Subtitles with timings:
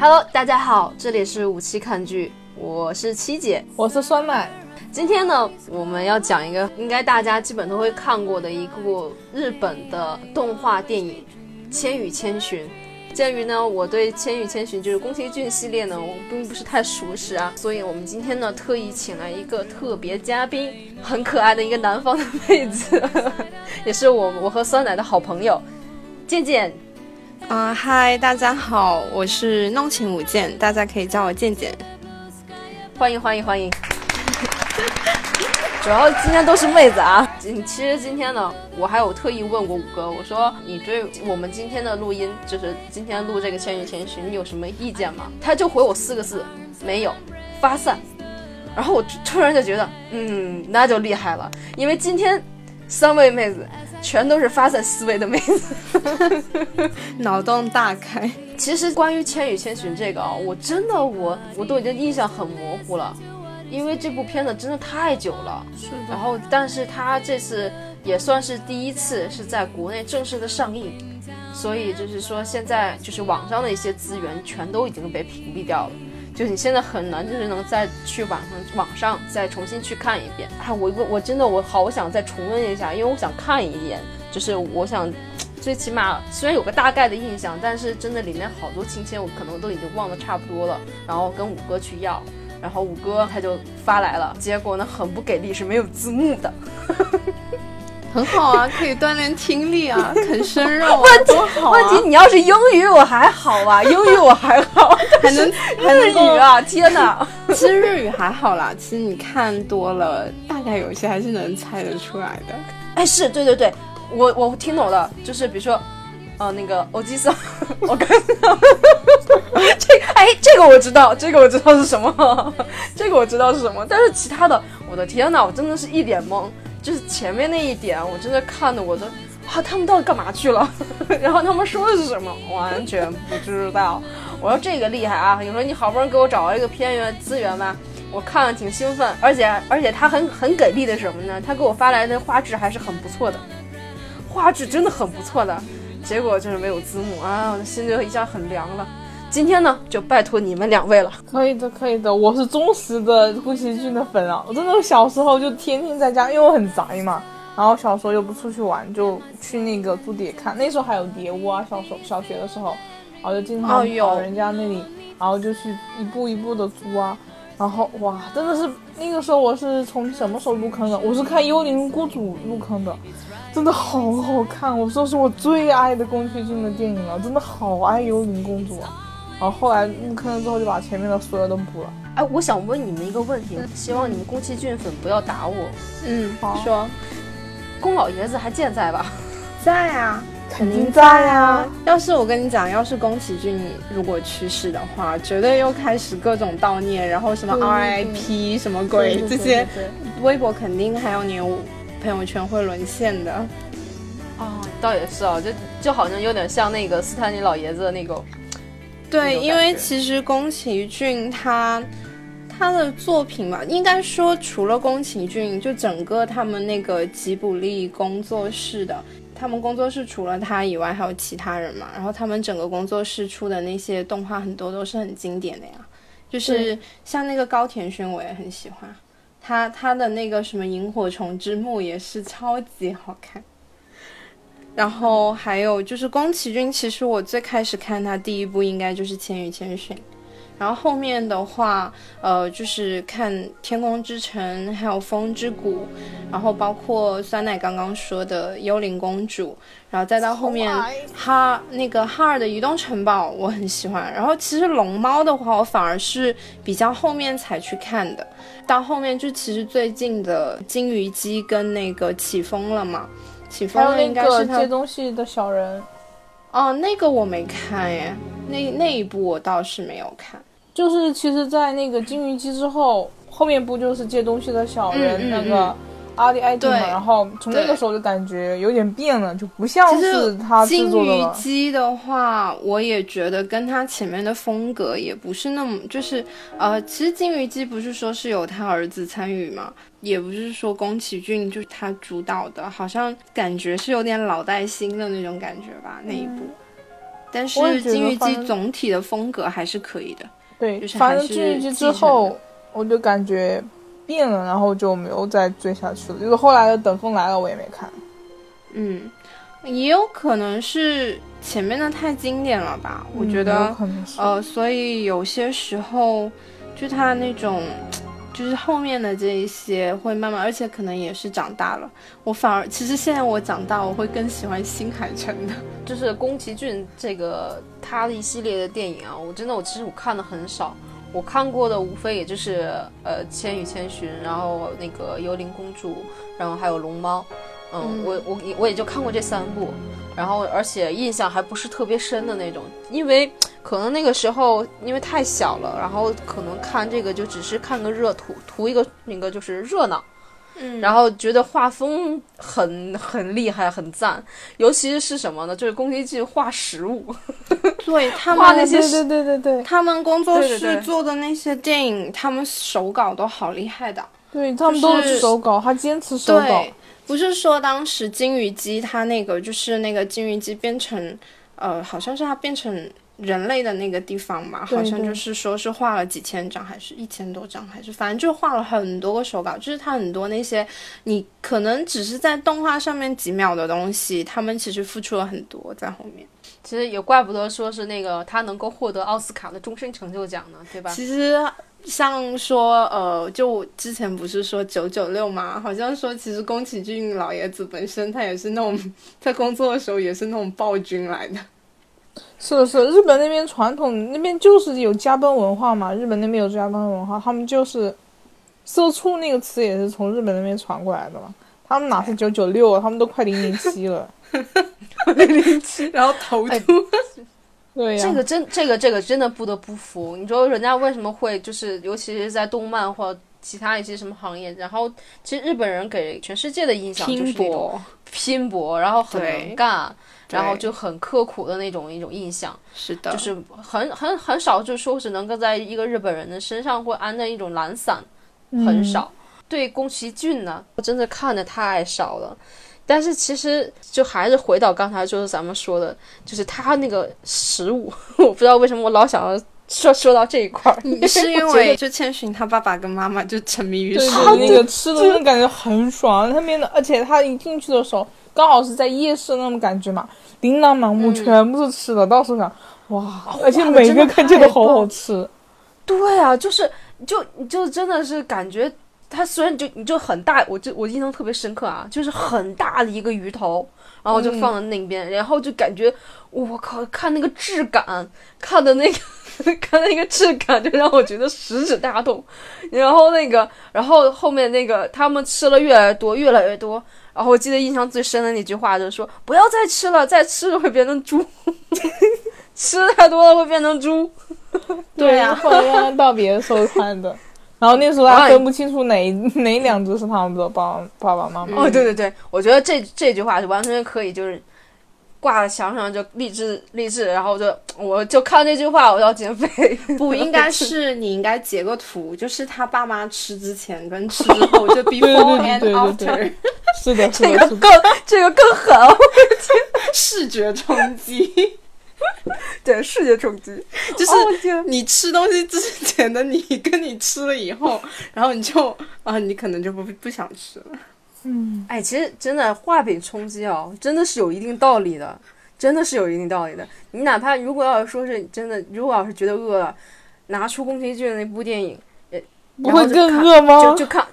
[0.00, 4.48] Hello，大家好，这里是五七看剧，我是七姐，我是酸奶。
[4.92, 11.24] 今天呢，我们要讲一个应该大家基本都会看过的一部日本的动画电影
[11.74, 12.60] 《千与千寻》。
[13.12, 20.70] 鉴于呢，我对《千与千寻》就是宫崎骏系列呢，我并不是太熟识啊， 所以我们今天呢，特意请来一个特别嘉宾，
[21.02, 23.02] 很可爱的一个南方的妹子，
[23.84, 25.60] 也是我我和酸奶的好朋友，
[26.28, 26.72] 健健。
[27.46, 31.72] 啊，嗨，大家好，我是弄晴舞剑，大家可以叫我健健。
[32.98, 33.70] 欢迎欢迎欢迎。
[35.82, 37.26] 主要今天都是妹子啊。
[37.38, 45.30] 今其实今天呢，我还有特意问过五哥，我说你对我们今天的录音，就是今天录这个《千与千寻》，你有什么意见吗？
[45.40, 46.44] 他就回我四个字，
[46.84, 47.14] 没有，
[47.60, 47.98] 发散。
[48.76, 52.42] 然后我突然就觉得，嗯，那就厉害了，因为今天
[52.86, 53.66] 三位妹子
[54.00, 55.74] 全都是发散思维的妹子，
[57.18, 58.30] 脑洞大开。
[58.56, 63.16] 其实关于《千与千寻》这个啊，我真的我我都已经印象很模糊了。
[63.70, 65.96] 因为这部片子真的太久了，是的。
[66.08, 67.70] 然后，但是它这次
[68.02, 71.20] 也算是第一次是在国内正式的上映，
[71.52, 75.92] 所以就是说现在就是网上的一些资源全都已经被屏蔽掉了，
[76.38, 80.48] 就你现在很难就是能再去网上网上再重新去看一遍。
[80.64, 83.98] 哎，我我我真的我好想再重温一下，因为我想看一眼，
[84.30, 85.12] 就是我想
[85.60, 92.22] 最起码虽然有个大概的印象，但是真的里面好多情节我可能都已经忘得差不多了，然后跟五哥去要。
[92.62, 96.52] 然后五哥他就发来了，结果呢很不给力，是没有字幕的，
[98.18, 107.24] 很好啊，可以锻炼听力啊， 啃生肉，问题好问题你要是英语我还好啊， 英语我还好，还能日语啊，天哪！
[107.54, 112.54] 其实日语还好啦，其实你看多了，大概有些还是能猜得出来的。
[112.96, 113.72] 哎，是对对对，
[114.12, 115.80] 我我听懂了，就是比如说。
[116.38, 117.34] 啊，那个欧吉桑，
[117.80, 118.56] 我看到
[119.76, 122.54] 这哎，这个我知道，这个我知道是什么，
[122.94, 126.44] 这个我知道是什么，但是其他的，我的天呐，我真的是一脸懵，
[126.88, 129.04] 就是前面那一点，我真的看的我都
[129.46, 130.66] 啊，他们到底干嘛去了？
[131.20, 132.34] 然后他们说的是什么？
[132.50, 134.02] 完全不知道。
[134.40, 135.38] 我说这个厉害啊！
[135.42, 137.76] 你说你好不容易给我找到一个片源资源吧，
[138.10, 141.38] 我看了挺兴奋，而且而且他很很给力的什么呢？
[141.46, 143.38] 他给我发来的画质还是很不错的，
[144.26, 145.62] 画质真的很不错的。
[146.02, 148.88] 结果就是没有字幕啊，我的心就一下很凉了。
[149.30, 151.12] 今天呢，就拜托你们两位了。
[151.30, 154.42] 可以的，可以的，我是忠实的宫崎骏的粉啊！
[154.48, 157.22] 我真的小时候就天天在家，因为我很宅嘛。
[157.54, 160.56] 然后小时候又不出去玩，就去那个租碟看。
[160.56, 162.72] 那时候还有碟屋啊，小时候小学的时候，
[163.22, 164.82] 然后就经常跑人家那里，
[165.18, 167.16] 然后就去一步一步的租啊。
[167.58, 170.98] 然后哇，真的是那个时候我是从什么时候入坑的？
[170.98, 172.96] 我是看《幽灵公主》入坑的。
[173.52, 179.04] 真的好好看，我说是我最爱的宫崎骏的电影了，真的好爱幽灵公主啊！
[179.40, 181.92] 然后后来入坑了之后，就把前面的所有都补了。
[182.16, 185.54] 哎，我想问你们一个问题，希望你们宫崎骏粉不要打我。
[186.04, 186.88] 嗯，好，说，
[187.80, 189.06] 宫老爷子还健在吧？
[189.64, 191.66] 在啊，肯定在啊。
[191.84, 193.60] 要是我跟你讲，要是宫崎骏
[193.94, 199.66] 如果去世的话，绝对又开始各种悼念，然后什么 RIP 什么鬼这些，
[200.22, 201.40] 微博肯定还有你。
[202.00, 203.44] 朋友圈会沦陷的，
[204.38, 204.46] 哦，
[204.80, 205.50] 倒也是啊，就
[205.82, 208.14] 就好像有点像那个斯坦尼老爷子的那个，
[209.10, 211.82] 对，因为其实宫崎骏他
[212.48, 219.02] 他的作品吧，应该说除了宫崎骏，就整个他们那个吉卜力工作室的，
[219.34, 225.72] 他们工作室除了他以外还有其他人嘛，然后他们整个工作室出的那些动画很多都是很经典的呀，
[226.28, 228.94] 就是像那个高田勋我也很喜欢。
[229.40, 233.42] 他他的那个什么萤火虫之墓也是超级好看，
[234.78, 239.96] 然后还有就是宫崎骏，其实我最开始看他第一部应该就是《千与千寻》。
[240.56, 245.78] 然后后面的话，呃，就是看《天空之城》，还有《风之谷》，
[246.30, 249.48] 然后包括酸奶刚刚说的《幽灵公主》，
[249.90, 250.72] 然后再到后面
[251.12, 254.12] 哈那个哈尔的移动城堡，我很喜欢。
[254.14, 258.24] 然后其实龙猫的话，我反而是比较后面才去看的。
[258.64, 263.08] 到后面就其实最近的金鱼姬跟那个起风了嘛，
[263.48, 265.82] 起风了应该是接东西的小人。
[266.50, 268.14] 哦，那个我没看耶，
[268.48, 270.40] 那那一部我倒是没有看。
[270.72, 275.74] 就是其实，在那个金鱼姬之后，后面不就是借东西的小人那个
[276.18, 276.76] 阿迪艾迪嘛？
[276.78, 281.34] 然后从那个时候就感觉有点变了，就不像是他制作的了。
[281.34, 286.24] 金鱼姬的话，我也觉得跟他前面的风格也不是那么，就是
[286.58, 296.42] 呃，其实金鱼姬不是说是有他儿子参与嘛，也不是说宫崎骏就是他主导的，好像感觉是有点老带新的那种感觉吧，那一部。
[297.30, 300.24] 但是金鱼姬总体的风格还是可以的。
[300.58, 302.36] 对，就是反正金鱼姬之后，
[302.72, 303.62] 我就感觉
[304.08, 306.18] 变了，然后就没有再追下去了。
[306.18, 307.88] 就是后来的《等风来了》，我也没看。
[308.72, 309.08] 嗯，
[309.62, 313.06] 也有可能是前面的太经典了吧？
[313.14, 314.20] 我觉得，可能是。
[314.20, 316.28] 呃，所以有些时候
[316.74, 317.62] 就他那种。
[318.34, 321.90] 就是后面的这一些会慢慢，而且可能也是长大了。
[322.22, 325.52] 我反而其实现在我长大，我会更喜欢新海诚的。
[325.84, 330.76] 就是宫崎骏这个他的一系列的电影啊，我真的我其实我看的很少，
[331.12, 332.70] 我看过的无非也就是
[333.02, 335.90] 呃《千与千寻》，然后那个《幽灵公主》，
[336.38, 337.24] 然后还有《龙猫》，
[337.72, 338.04] 嗯，嗯。
[338.04, 339.68] 我我我也就看过这三部，
[340.14, 343.32] 然后而且印象还不是特别深的那种，因为
[343.62, 350.04] 可能那个时候因为太小了，然后可能看这个就只是看个热图，图一个那个就是热闹。
[350.60, 354.22] 嗯然后觉得画风很很厉害，很赞，
[354.56, 355.54] 尤其是什么呢？
[355.54, 357.14] 就是宫崎骏画食物，
[357.84, 364.04] 对他们画那些对对对对对，他们工作室做的那些电影，他们手稿都好厉害的。
[364.30, 366.74] 对他们都是是手稿，他坚持手稿对。，
[367.06, 371.18] 不是说当时金鱼姬他那个就是那个金鱼姬变成，
[371.56, 380.66] 呃，好像是他变成人类的那个地方吧，对对好像就是说是画了几千张，还是一千多张，还是反正就画了很多个手稿，就是他很多那些
[381.04, 386.26] 你可能只是在动画上面几秒的东西，他们其实付出了很多在后面。
[386.62, 390.90] 其实也怪不得说是那个他能够获得奥斯卡的终身成就奖呢，对吧？
[390.90, 391.34] 其实
[391.84, 398.78] 像说，呃，就之前不是说九九六嘛，好像说其实宫崎骏老爷子本身他也是那种
[399.20, 401.40] 在工作的时候也是那种暴君来的。
[402.38, 407.94] 是的，是，日本那边传统那边就是有加班文化嘛，日本那边有加班文化，他们就是
[408.64, 411.34] “社畜”那个词也是从日本那边传过来的嘛。
[411.68, 414.08] 他们哪是九九六啊，他们都快零零七了。
[415.16, 415.86] 零零七。
[415.92, 416.72] 然后头哎秃，
[417.74, 420.16] 对呀、这个真这个这个真的不得不服。
[420.16, 424.90] 你说人家为什么会就是，尤其是在动漫或其他一些什么行业，然后
[425.22, 429.94] 其实日本人给全世界的印象就是拼搏，拼搏，然后很能干，
[430.30, 432.58] 然后就很刻苦的那种一种印象。
[432.74, 438.02] 是的，就是很很很少，就是说是能够在一个日本人的身上会安的一种懒散，
[438.50, 439.10] 很少。
[439.48, 442.36] 对宫崎骏呢，我真的看的太少了。
[442.84, 445.94] 但是其实就还是回到刚才就是咱们说的，
[446.24, 449.38] 就是他那个食物， 我不知道为什么我老想要
[449.68, 458.06] 说说到这一块儿， 是因为就千寻他爸爸跟妈妈就沉迷于对食对，那个吃的那感觉很爽，他面的，而且他一进去的时候，
[458.38, 460.08] 刚好是在夜市那种感觉嘛，
[460.42, 462.48] 琳琅满目，全部是吃的，到处想，
[462.86, 465.28] 哇，而且每个看起来都好好吃。
[465.84, 466.70] 对啊，就是
[467.04, 468.72] 就就真的是感觉
[469.10, 473.68] 它虽然就你就很大，我就我印象特别深刻啊，就是很大的一个鱼头，
[474.04, 475.92] 然后就放在那边，然后就感觉
[476.30, 478.08] 我靠，看那个质感，
[478.38, 478.98] 看的那个
[479.60, 482.22] 看那个质感，就让我觉得食指大动。
[482.70, 486.80] 然后那个，然后后面那个他们吃了越来越多，越来越多。
[487.18, 491.18] 然后我记得印象最深的那句话就是说：“不要再吃了，再吃了会变成猪，
[492.54, 494.08] 吃太多了会变成猪。
[494.96, 497.12] ”对呀后来让他道别的时候看的，
[497.58, 501.64] 然后那时候还分不清楚哪哪两只是他们的爸爸爸妈妈。
[501.64, 504.40] 哦，对对对，我觉得这这句话是完全可以，就是
[505.20, 509.74] 挂在墙上就励志励志，然后就 我就看这句话，我要减肥。
[509.98, 516.32] 不应该是你应该截个图，就是他爸妈吃之前跟吃之后，就 before 对 and 对对 after，对
[516.82, 517.38] 是的，是这。
[517.38, 517.70] 个更
[518.06, 518.76] 这个更狠，
[519.92, 521.58] 视觉冲击。
[522.62, 523.60] 对视觉冲击。
[523.96, 527.82] 就是你吃东西之前的你，跟你吃了以后，
[528.14, 530.78] 然后你就啊，你可能就不不想吃了。
[531.24, 535.18] 嗯，哎，其实真的画饼充饥哦，真的是有一定道理的，
[535.58, 536.66] 真的是有一定道理的。
[536.92, 539.74] 你哪怕如果要是说是真的，如果要是觉得饿了，
[540.28, 541.78] 拿出宫崎骏的那部电影，
[542.10, 542.20] 呃，
[542.62, 543.62] 不会更饿吗？
[543.62, 544.06] 就就看，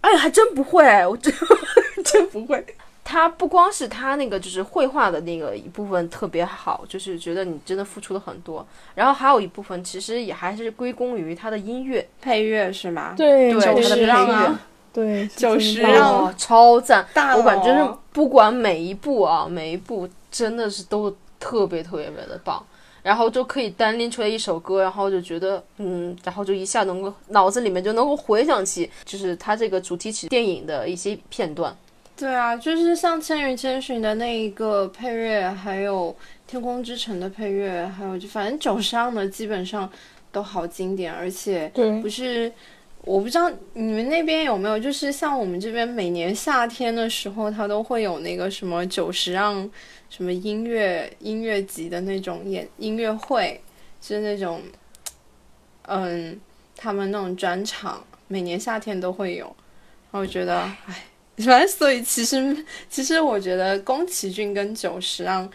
[0.00, 1.32] 哎，还真不会，我真
[2.04, 2.64] 真不会。
[3.06, 13.12] 他不光是他那个就是绘画的那个一部分特别好，就是觉得你真的付出了很多，然后还有一部分其实也还是归功于他的音乐，配乐是吗？
[13.14, 14.60] 对，对九他的配乐啊，
[14.94, 17.04] 对，就是真的十让哦， 超赞。
[17.12, 21.10] 大我感觉就是不管每一部啊，每一部真的是都
[21.40, 22.64] 特别特别特别的棒，
[23.02, 31.76] 然后就可以单拎出来一首歌，然后就觉得嗯，然后就一下能够脑子里面就能够回想起，就是它这个主题曲电影的一些片段。
[32.16, 36.12] 对啊，就是像《千与千寻》的那一个配乐，还有
[36.46, 39.90] 《天空之城》的配乐，还有就反正九十让的基本上
[40.30, 42.52] 都好经典，而且对不是
[43.06, 49.70] 我不知道你们那边有没有，就是像我们这边每年夏天的时候，它都会有那个什么九十让
[50.08, 53.60] 什么音乐音乐集的那种演音乐会，
[54.00, 54.62] 就是那种，
[55.82, 56.40] 嗯，
[56.74, 59.44] 他们那种专场，每年夏天都会有。
[59.44, 61.04] 然后我觉得，唉，
[61.36, 65.46] 反正所以其实其实我觉得宫崎骏跟久石让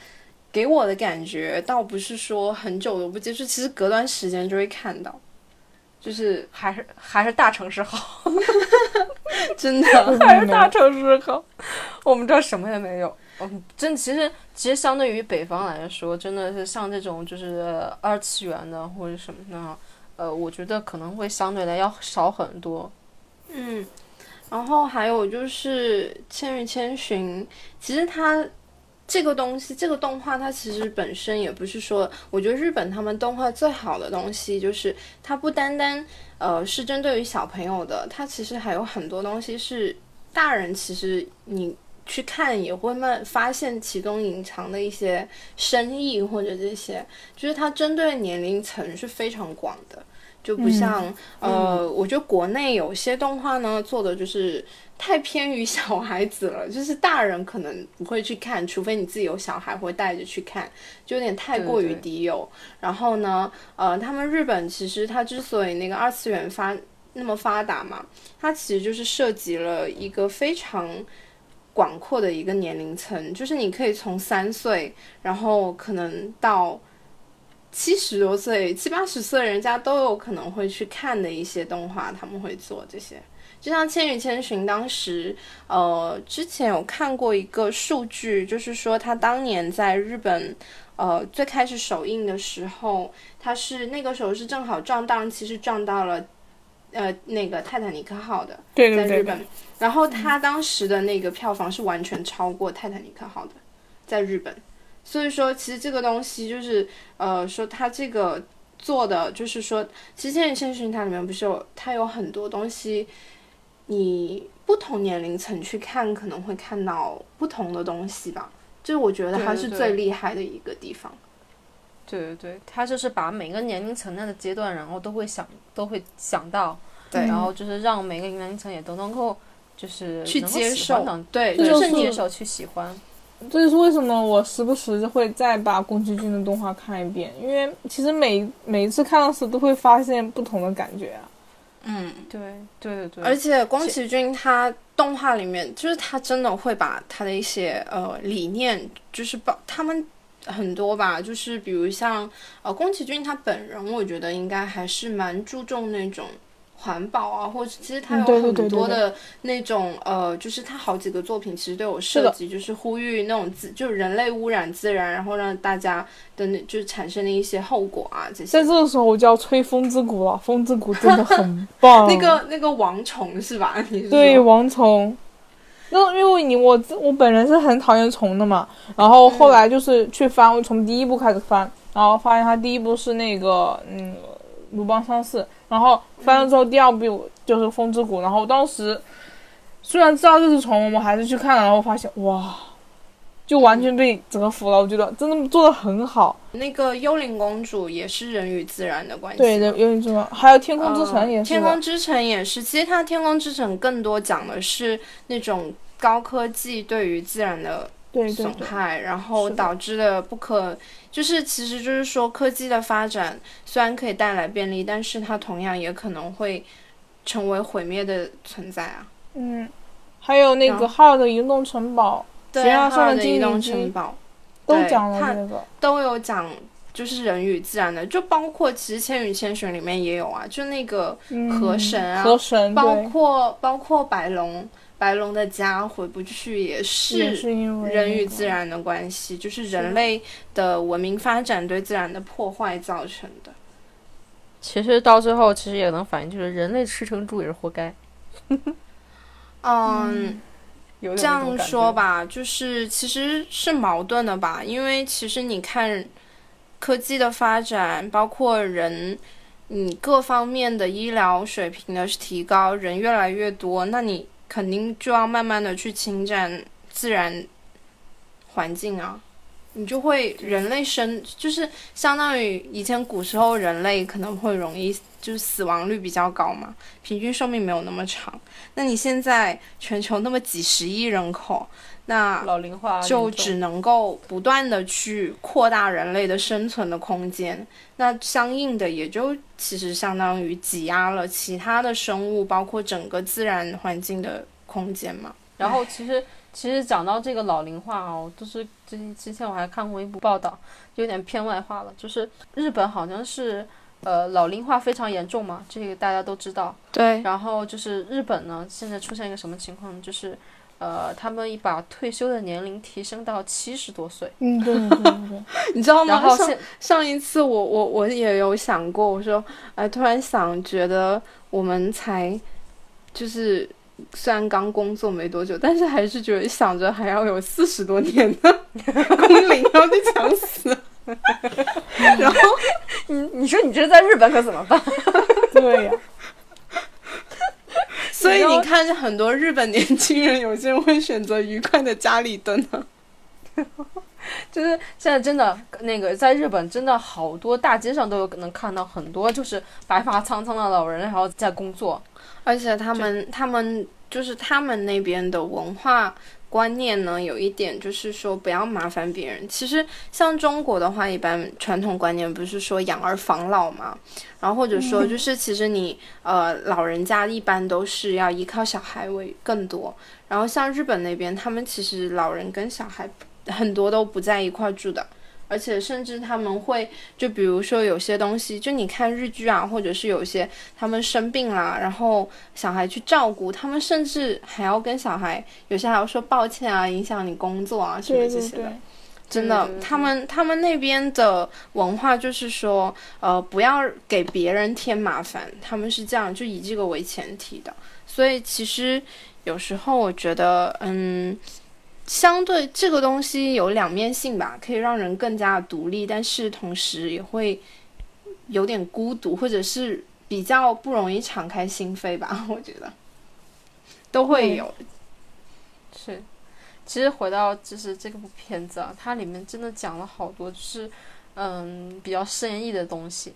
[0.51, 5.19] 给我的感觉，倒不是说很久都不接触，其实隔段时间就会看到。
[5.99, 8.23] 就是还是还是大城市好
[9.57, 11.43] 真的还是大城市好。
[12.03, 13.15] 我们这儿什么也没有。
[13.41, 19.77] 嗯，真其实其实相对于北方来说，真的是像这种就是二次元的或者什么的，
[20.17, 22.91] 呃，我觉得可能会相对来要少很多。
[23.49, 23.85] 嗯，
[24.49, 27.45] 然后还有就是《千与千寻》，
[27.79, 28.45] 其实它。
[29.09, 36.05] 这个东西，这个动画它其实本身也不是说，我觉得日本他们动画最好的东西就是它不单单
[36.37, 39.95] 呃是针对于小朋友的，它其实还有很多东西是
[40.31, 41.75] 大人其实你
[42.05, 47.03] 去看也会慢发现其中隐藏的一些深意或者这些，
[47.35, 50.03] 就是它针对年龄层是非常广的，
[50.43, 54.63] 就不像呃，我觉得国内有些动画呢做的就是。
[55.01, 60.69] 太偏于小孩子了，就是大人可能不会去看，除非你自己有小孩会带着去看，
[61.05, 62.45] 就有点太过于低幼。
[62.81, 66.75] 然后呢，呃，他们日本其实它之所以那个二次元发
[67.13, 68.05] 那么发达嘛，
[68.41, 70.89] 它其实就是涉及了一个非常
[71.73, 76.77] 广阔的一个年龄层，就是你可以从三岁，然后可能到
[77.71, 83.21] 七十多岁、七八十岁，人家都有可能会去看的一些动画，他们会做这些。
[83.61, 85.35] 就像《千与千寻》当时，
[85.67, 90.55] 呃，之前有看过一个数据，就是说他当年在日本，
[90.95, 96.25] 呃，最开始首映的时候，他是那个时候是正好撞档其实撞到了，
[96.93, 99.45] 呃，那个《泰坦尼克号》的，对在日本，
[99.77, 103.53] 然后他当时的那个票房是完全超过《泰坦尼克号》的，
[104.07, 104.55] 在日本，
[105.03, 106.87] 所以说其实这个东西就是，
[107.17, 108.41] 呃，说他这个
[108.77, 113.07] 做的就是说，其实《千与千寻》它里面不是有它有很多东西。
[113.91, 118.51] 你不同年龄层去看，可能会看到不同的东西吧。
[118.83, 121.11] 就是我觉得它是最厉害的一个地方。
[122.05, 126.77] 对对对，它就是把每个年龄层那个阶段，然后都会想，都会想到，
[127.09, 129.35] 对，然后就是让每个年龄层也都能够，
[129.75, 132.95] 就是去接受，对，就是接受去喜欢。
[133.49, 141.21] 这就是为什么我时不时就会再把宫崎骏的动画看一遍，因为其实每每一次看到时都会发现不同的感觉啊。
[141.85, 142.39] 嗯，对
[142.79, 150.05] 对对对，而且宫崎骏他动画里面，就是他真的会把他的一些呃理念，就是把他们
[150.45, 152.29] 很多吧，就是比如像
[152.61, 156.25] 呃宫崎骏他本人，我觉得应该还是蛮注重那种。
[156.81, 166.05] 环保啊，或者其实他有很多的那种呃，就是他好几个作品其实都有涉及，就是呼吁那种自就是人类污染自然，然后让大家
[166.37, 168.45] 的那就是产生的一些后果啊这些。
[168.45, 172.07] 在这个时候我就要吹风之谷了，风之谷真的很棒。
[172.11, 173.75] 那个那个王虫是吧？
[174.09, 175.17] 对王虫，
[175.89, 184.15] 那因为你我我本人是很讨厌虫的嘛，然后后来就是去翻，我从第一部开始翻，然后发现他第一部是那个嗯。
[184.71, 188.99] 鲁邦三世，然后翻了之后，第二部就是《风之谷》，然后当时
[189.81, 192.55] 虽然知道这是虫，我还是去看了，然后发现哇，
[193.47, 194.77] 就完全被折服了。
[194.77, 196.39] 我觉得真的做的很好。
[196.51, 199.37] 那个幽灵公主也是人与自然的关系。
[199.37, 201.47] 对人，幽灵之王，还有天空之城也是。
[201.47, 207.89] 天空之城也是，其实它天空之城更多讲的是那种高科技对于自然的。
[208.27, 210.75] 损害，然后导致的不可，
[211.11, 216.65] 就是其实就是说，科技的发展虽然可以带来便利，但是它同样也可能会
[217.23, 219.05] 成为毁灭的存在啊。
[219.35, 219.69] 嗯，
[220.19, 224.15] 还有那个哈尔的移动城堡，对，哈尔的移动城堡
[224.65, 226.49] 都讲了那个，都有讲，
[226.91, 231.15] 就是人与自然的，就包括其实《千与千寻》里面也有啊，就那个
[231.59, 234.67] 河神啊，河神，包括包括白龙。
[234.99, 237.17] 白龙的家回不去，也是
[237.89, 240.21] 人与自然的关系，就是人类
[240.53, 243.51] 的文明发展对自然的破坏造成的。
[244.59, 247.95] 其实到最后，其实也能反映，就是人类吃成猪也是活该。
[249.61, 250.41] 嗯，
[251.01, 256.03] 这样说吧，就是其实是矛盾的吧，因为其实你看
[256.77, 259.17] 科技的发展，包括人，
[259.69, 264.27] 你各方面的医疗水平的提高，人越来越多，那你。
[264.49, 267.45] 肯定就要慢慢的去侵占自然
[268.49, 269.21] 环境啊，
[269.73, 274.91] 你就会人类生就是相当于以前古时候人类可能会容易
[275.21, 278.37] 就是死亡率比较高嘛，平均寿命没有那么长。
[278.73, 281.67] 那你现在全球那么几十亿人口，
[282.09, 287.65] 那老龄化就只能够不断的去扩大人类的生存的空间，
[287.97, 295.35] 那相应的也就其实相当于挤压了其他的生物，包括整个自然环境的空间嘛。
[295.57, 300.57] 然后其实其实讲到这个老龄化哦，就是之之前我还看过一部报道，
[300.95, 303.67] 有点偏外化了，就是日本好像是
[304.01, 306.75] 呃老龄化非常严重嘛，这个大家都知道。
[306.91, 310.35] 对，然后就是日本呢，现在出现一个什么情况，就是
[310.79, 315.43] 呃他们一把退休的年龄提升到七十多岁，嗯，对对对对，
[315.75, 316.13] 你知道吗？
[316.15, 319.43] 上然后上上一次我我我也有想过，我说
[319.75, 321.21] 哎，突然想觉得
[321.51, 322.39] 我们才
[323.13, 323.69] 就是。
[324.13, 328.59] 虽然刚工作没多久，但是还是觉得想着还要有四十多年的
[329.17, 330.69] 工龄要被抢死。
[332.17, 332.39] 然后
[333.07, 334.81] 你你说你这在日本可怎么办？
[335.51, 335.91] 对呀、
[338.19, 342.85] 所以你看，很多日本年轻人，有些人会选择愉快的家里蹲呢。
[344.51, 352.01] 就是现在真的那个在日本真的好多大街上都有能看到很多就是白发苍苍的老人，然后在工作。
[352.43, 356.13] 而且他们他们就是他们那边的文化
[356.49, 359.47] 观念呢，有一点就是说不要麻烦别人。
[359.47, 363.97] 其实像中国的话，一般传统观念不是说养儿防老嘛，
[364.39, 369.95] 然后或者说就是其实你呃老人家一般都是要依靠小孩为更多。
[370.27, 373.09] 然后像日本那边，他们其实老人跟小孩
[373.47, 375.05] 很多都不在一块住的。
[375.49, 388.63] 而且甚至他们会，就比如说有些东西，就你看日剧啊，或者是有些他们生病啦，然后小孩去照顾，他们甚至还要跟小孩，有些还要说抱歉啊，影响你工作啊什么这些的。
[388.63, 388.71] 对，
[389.29, 397.73] 真的，他们他们那边的文化就是说，呃，不要给别人添麻烦，他们是这样，就以这个为前提的。
[398.07, 399.01] 所以其实
[399.43, 401.37] 有时候我觉得，嗯，
[402.09, 407.61] 相对这个东西有两面性吧，可以让人更加独立，但是同时也会
[408.47, 412.45] 有点孤独，或者是比较不容易敞开心扉吧。
[412.49, 412.91] 我觉得
[414.11, 414.73] 都会有。
[415.95, 416.19] 是，
[416.83, 420.89] 其实回到就是这部片子啊，它里面真的讲了好多就是
[421.35, 423.35] 嗯比较深意的东西。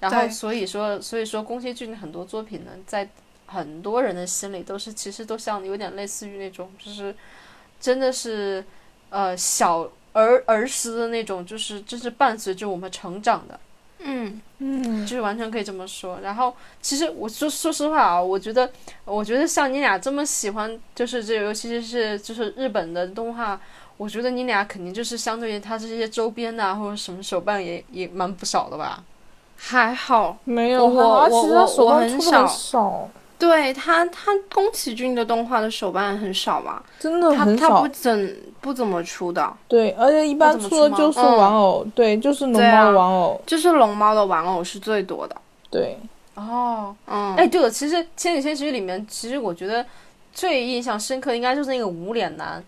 [0.00, 3.08] 然后所以说所以说宫崎骏的很多作品呢，在
[3.46, 7.14] 很多人的心里都是其实都像有点类似于那种就是
[7.84, 8.64] 真的是
[9.10, 13.60] 呃小儿儿时的那种，就是这是伴随着我们成长的。
[13.98, 16.18] 嗯，嗯，就是完全可以这么说。
[16.22, 18.70] 然后，其实我说说实话啊，我觉得，
[19.04, 23.60] 我觉得像你俩这么喜欢，就是这，尤其是就是日本的动画，
[23.98, 29.04] 我觉得你俩肯定就是相对于它这些周边呐、或者什么手办也也蛮不少的吧。
[29.58, 30.38] 还好。
[30.44, 33.10] 没有，我我我手办出的很少很少，
[33.46, 36.82] 对他，他宫崎骏的动画的手办很少吧？
[36.98, 37.88] 真的他很少他不。
[37.88, 45.36] 怎不怎么出的，对，而且一般出的就是嗯玩偶，对，就是龙猫的玩偶，就是龙猫的玩偶是最多的。
[45.70, 45.98] 对，
[46.34, 49.84] 哦，嗯，哎，对了，其实《千与千寻》里面，其实我觉得
[50.32, 52.64] 最印象深刻应该就是那个无脸男。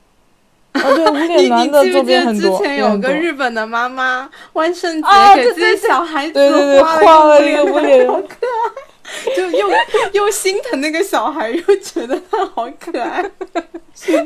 [0.74, 8.82] 哦对，无你脸男 你记不的周记得之边很多，前有个日本的妈妈万圣节啊给自己小孩子对对对，画画了一一个无脸好可爱，
[9.36, 9.68] 就又
[10.12, 13.24] 又心疼那个小孩，又觉得他好可爱。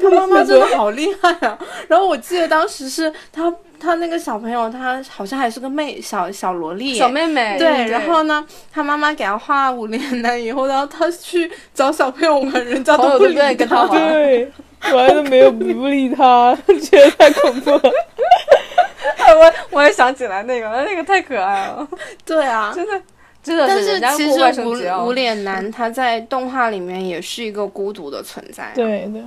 [0.01, 1.57] 他妈妈真的好厉害啊！
[1.87, 14.51] 然后我记得当时是他他那个小朋友，他好像还是个妹小小萝莉，小妹妹，对，然后呢，他妈妈给他画五连男以后，然后他去找小朋友玩，人家都不愿意跟他玩对，
[14.93, 16.53] 我还是没有不理他，
[16.91, 17.93] 觉得太恐怖了。
[19.39, 21.89] 我我也想起来那个，那个太可爱了，
[22.27, 23.01] 对啊，真的
[23.43, 28.73] 真的但是其实无无脸男他在动画里面也是一个孤独的存在、啊。
[28.75, 29.23] 对对，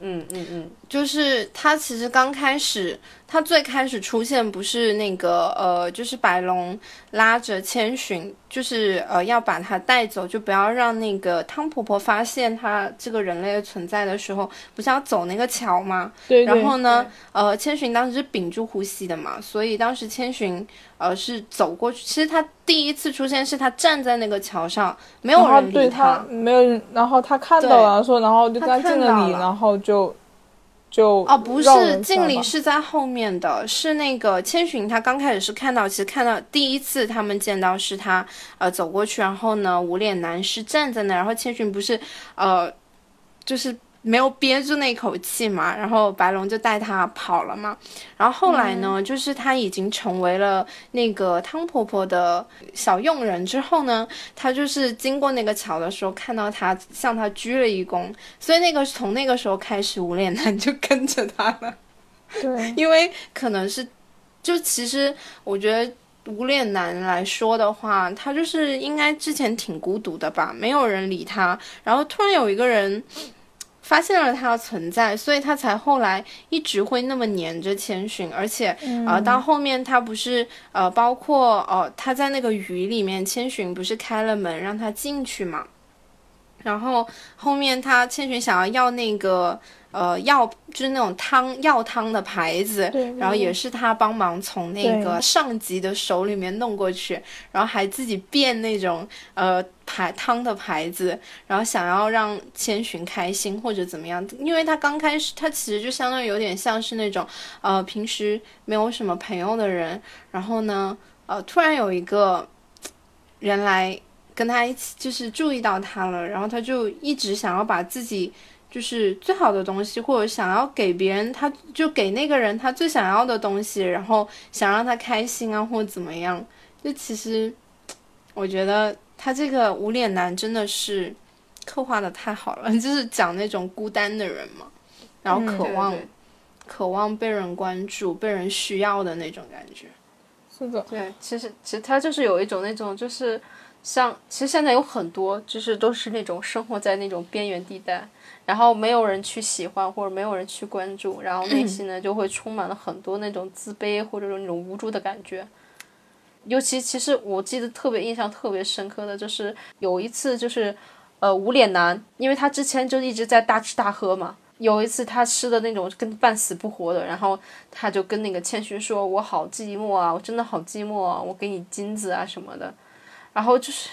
[0.00, 6.78] 嗯嗯嗯，就是他其实刚开始，他最开始出现不是那个呃，就是白龙
[7.10, 16.10] 拉着千寻，就是呃要把他带走，就不要让那个汤婆婆发现他这个人类的存在的时候，不是要走那个桥吗？
[16.26, 22.02] 对对然后呢，呃，千寻当时是屏住呼吸的嘛，所以当时千寻呃是走过去。
[22.04, 30.14] 其实他第一次出现是他站在那个桥上，没有人理对他没有人，然后他看到了，说然后就跟他敬了礼，他看到了然后就
[30.90, 42.00] 就哦，不是，敬礼是在后面的，是那个千寻，他刚开始是看到，其实看到第一次他们见到是他呃走过去，然后呢无脸男是站在那，然后千寻不是
[42.34, 42.72] 呃
[43.44, 47.76] 就是没有憋住那口气嘛，然后白龙就带他跑了嘛。
[48.16, 54.06] 然后后来呢，就是他已经成为了那个汤婆婆的小佣人之后呢，
[54.36, 61.74] 他就是经过那个桥的时候，看到他向他鞠了一躬，所以那个从那个时候开始，无脸男就跟着他了。
[62.40, 63.86] 对， 因为可能是，
[64.42, 65.92] 就其实我觉得
[66.32, 73.02] 无脸男来说的话，他就是应该之前挺孤独的吧，没有人理他，然后突然有一个人。
[73.88, 85.66] 发现了他的存在，所以他才后来一直会那么黏着千寻，而且呃，到后面他不是呃，包括哦，他在那个雨里面，千寻不是开了门让他进去嘛，
[86.62, 89.58] 然后后面他千寻想要要那个。
[89.90, 97.18] 呃，药就是那种汤药汤的牌子，然后也是他帮忙从那个上级的手里面弄过去，
[97.52, 107.26] 然后还自己变那种呃牌汤的牌子，然后想要让千寻开心或者怎么样，因为他刚开始他其实就相当于有点像是那种
[107.62, 112.46] 呃平时没有什么朋友的人，然后呢呃突然有一个
[113.38, 113.98] 人来
[114.34, 118.30] 跟他一起，就是注意到他了，然后他就一直想要把自己。
[118.70, 126.44] 就是最好的东西，或者想要给别人，他就给那个人他最想要的东西，然后想让他开心啊，或者怎么样。
[126.84, 127.52] 就其实，
[128.34, 131.14] 我觉得他这个无脸男真的是
[131.64, 134.66] 刻画的太好了， 就是讲那种孤单的人嘛，
[135.22, 135.94] 然后渴望
[136.66, 139.86] 渴望被人关注、被人需要的那种感觉。
[140.56, 143.40] 是的，对，其实其实他就是有一种那种就是
[143.82, 148.06] 像，其实现在有很多就是都是那种生活在那种边缘地带。
[148.48, 155.46] 然后没有人去喜欢，或者没有人去关注，然后内心呢就会充满了很多那种自卑或者说那种无助的感觉。
[156.46, 160.74] 尤其其实我记得特别印象特别深刻的就是有一次就是，
[161.20, 164.34] 呃，无脸男，因为他之前就一直在大吃大喝嘛。
[164.56, 167.38] 有一次他吃的那种跟半死不活的，然后
[167.70, 172.72] 他就跟那个千寻说：“我好寂寞啊，我真的好寂寞啊，我给你金子啊什么的。”
[173.34, 173.90] 然后就是，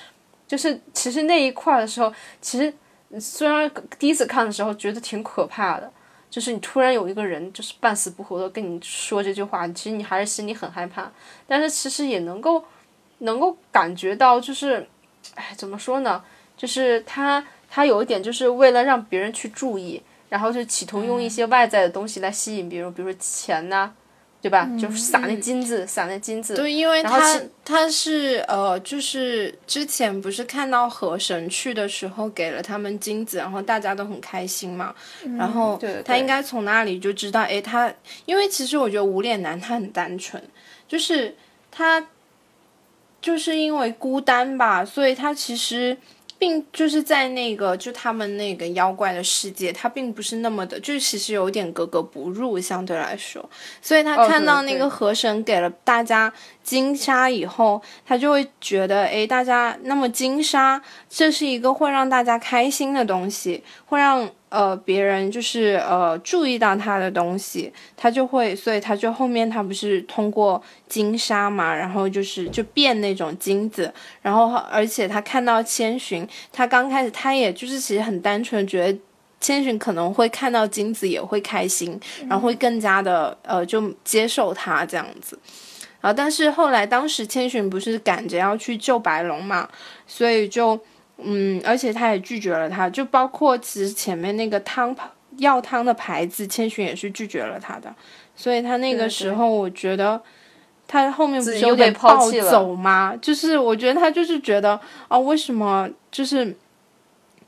[0.48, 2.74] 就是其实那一块的时候，其实。
[3.20, 5.92] 虽然第一次看的时候觉得挺可怕的，
[6.30, 11.10] 就是你突然有一个人就是半死不活的跟你说这句话，其实你还是心里很害怕。
[11.48, 12.64] 但是其实也能够
[13.20, 14.86] 能够感觉到，就是，
[15.36, 16.24] 哎，怎么说呢？
[16.58, 23.94] 就是他他有一点就是为了让别人去注意，然后就企图用一些外在的东西来吸引别人，比如说钱呐。
[24.46, 24.70] 对吧？
[24.80, 26.54] 就是撒那金子，撒那金子。
[26.54, 34.94] 对，因为他他是呃，就是之前不是看到河神去的时候给了他们金子，然后大家都很开心嘛。
[35.36, 37.92] 然后他应该从那里就知道，哎，他
[38.28, 40.40] 因为其实我觉得无脸男他很单纯，
[40.88, 41.36] 就是
[41.72, 42.06] 他
[43.20, 45.98] 就是因为孤单吧，所以他其实。
[46.38, 53.48] 并就是在那个就他们那个妖怪的世界，他并不是那么的，就其实有点格格不入，相对来说，
[53.82, 56.34] 所以他看到那个河神给了大家。
[56.66, 79.00] 金沙以后，他就会觉得，哎，大家那么金沙，这是一个会让大家开心的东西，会让呃别人就是呃注意到他的东西，他就会，所以他就后面他不是通过金沙嘛，然后就是就变那种金子，然后而且他看到千寻，他刚开始他也就是其实很单纯觉得
[79.40, 85.38] 千寻可能会看到金子也会开心，然后会更加的呃就接受他这样子。
[86.06, 86.14] 啊！
[86.14, 89.68] 但是后来，当时千寻不是赶着要去救白龙嘛，
[90.06, 90.80] 所以就，
[91.18, 94.96] 嗯，而且他也拒绝了他，就包括其实前面那个汤
[95.38, 97.92] 药汤的牌子，千寻也是拒绝了他的，
[98.36, 100.22] 所以他那个时候，我觉得
[100.88, 103.18] 他后面不是有点暴走吗？
[103.20, 106.56] 就是我觉得他就是觉得啊，为什么就是。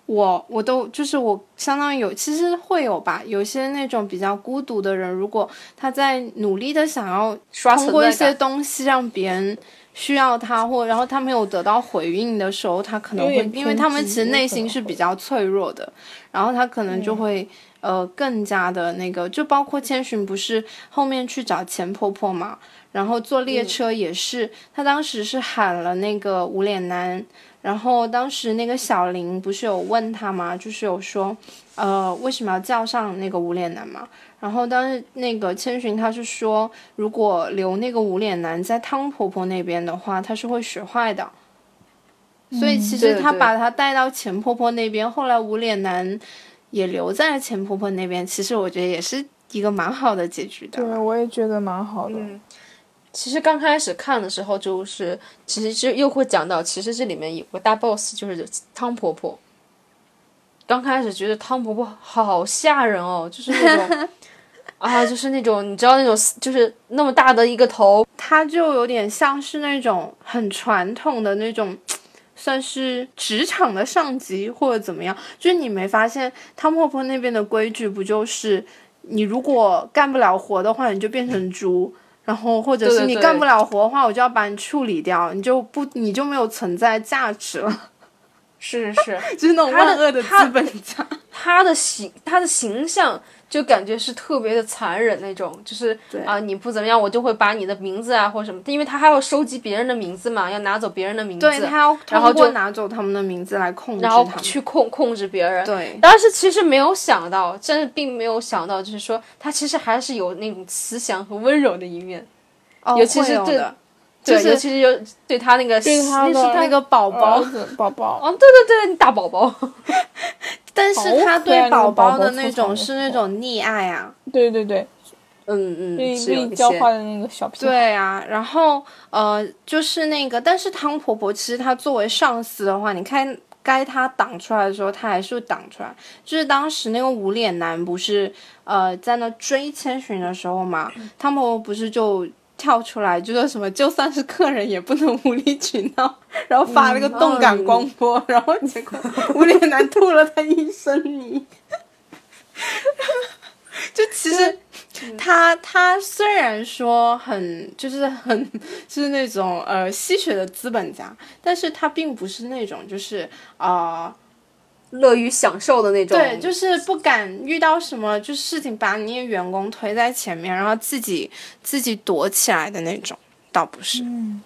[0.08, 3.22] 我我都就是我相当于有，其实会有吧。
[3.26, 7.38] 有些那种比较孤独的人，如果他在努力的想要
[7.76, 9.58] 通过一些东西让别人
[9.94, 15.92] 需要他，或然后他没有得到回应的时候，他可能会，因为他们其实内心是比较脆弱的，
[16.32, 17.46] 然后他可能就会
[17.82, 22.58] 呃更加的那个，就包括千寻不是后面去找钱婆婆嘛，
[22.92, 27.26] 然后坐列车也是，他当时是喊了那个无脸男。
[27.64, 30.56] 然后当时那个小林不是有问他嘛？
[30.56, 31.36] 就是有说，
[31.76, 34.08] 呃，为什么要叫上那个无脸男嘛？
[34.40, 41.30] 然后当时那个千寻他是说，如果留那个无脸男在汤婆婆那边的话，他是会学坏的。
[42.52, 46.18] 所以其实他把他带到钱婆婆那边，后来无脸男
[46.72, 48.26] 也留在了钱婆婆那边。
[48.26, 50.84] 其实我觉得也是一个蛮好的结局的。
[50.84, 52.16] 对，我也觉得蛮好的。
[53.14, 59.38] 其实刚开始看的时候，就是其实就又会讲到，其实这里面有个大 boss，就是汤婆婆。
[60.68, 64.10] 刚开始觉得汤婆婆好吓人哦，就是那种
[64.78, 71.76] 啊，就是那种你知道那种就是那么大的一个头，她就有点像是那种很传统的那种，
[72.38, 75.14] 算是职场的上级或者怎么样。
[75.38, 78.66] 就是你没发现汤婆婆那边的规矩不就是
[79.02, 81.94] 你如果干不了活的话，你就变成猪。
[82.24, 87.90] 然后，或者是你干不了活的话，我就要把你处理掉，你就不，你就没有存在价值了。
[88.60, 91.08] 是是是，就是那种万恶的资本家。
[91.32, 105.66] 他的形，他的形象就感觉是特别的残忍那种，就是啊，你不怎么样，我就会把你的名字啊或什么，因为他还要收集别人的名字嘛，要拿走别人的名字，对他要通过拿走他们的名字来控制，然后去控控制别人。
[105.66, 112.28] 对，但是其实没有想到，真的并没有想到，就是说他其实还是有那种慈祥和温柔的一面，
[112.98, 113.64] 尤其是对。
[114.24, 114.90] 就是其实有
[115.26, 117.42] 对他那个，对他的那个宝宝，
[117.78, 119.56] 宝宝，哦，对对对，大宝宝。
[120.78, 124.88] 但是他对宝宝的那种是那种溺爱啊，对对对，
[125.46, 135.94] 嗯嗯，被被教坏的那个小屁对啊，然后呃，就是那个，但是汤婆婆其实她作为上司的话，你看该她挡出来的时候，她还是会挡出来。
[136.24, 138.32] 就是当时那个无脸男不是
[138.64, 142.26] 呃在那追千寻的时候嘛，汤婆婆不是就。
[142.58, 149.00] 跳出来就说什么，就算是客人也不能无理取闹， 然后发了个动感光波，然后结果
[149.36, 151.46] 无脸男吐了他一身泥。
[153.94, 154.58] 就其实
[155.18, 158.52] 他他虽然说很就是很
[158.88, 164.16] 就 是那种呃吸血的资本家，但是他并不是那种就是啊。
[164.92, 171.30] 乐于享受的那种，对，就是不敢遇到什么就是事情，把你员工推在前面，然后自己
[171.62, 173.18] 自己躲起来的那种，
[173.52, 174.02] 倒不是。
[174.04, 174.42] 嗯，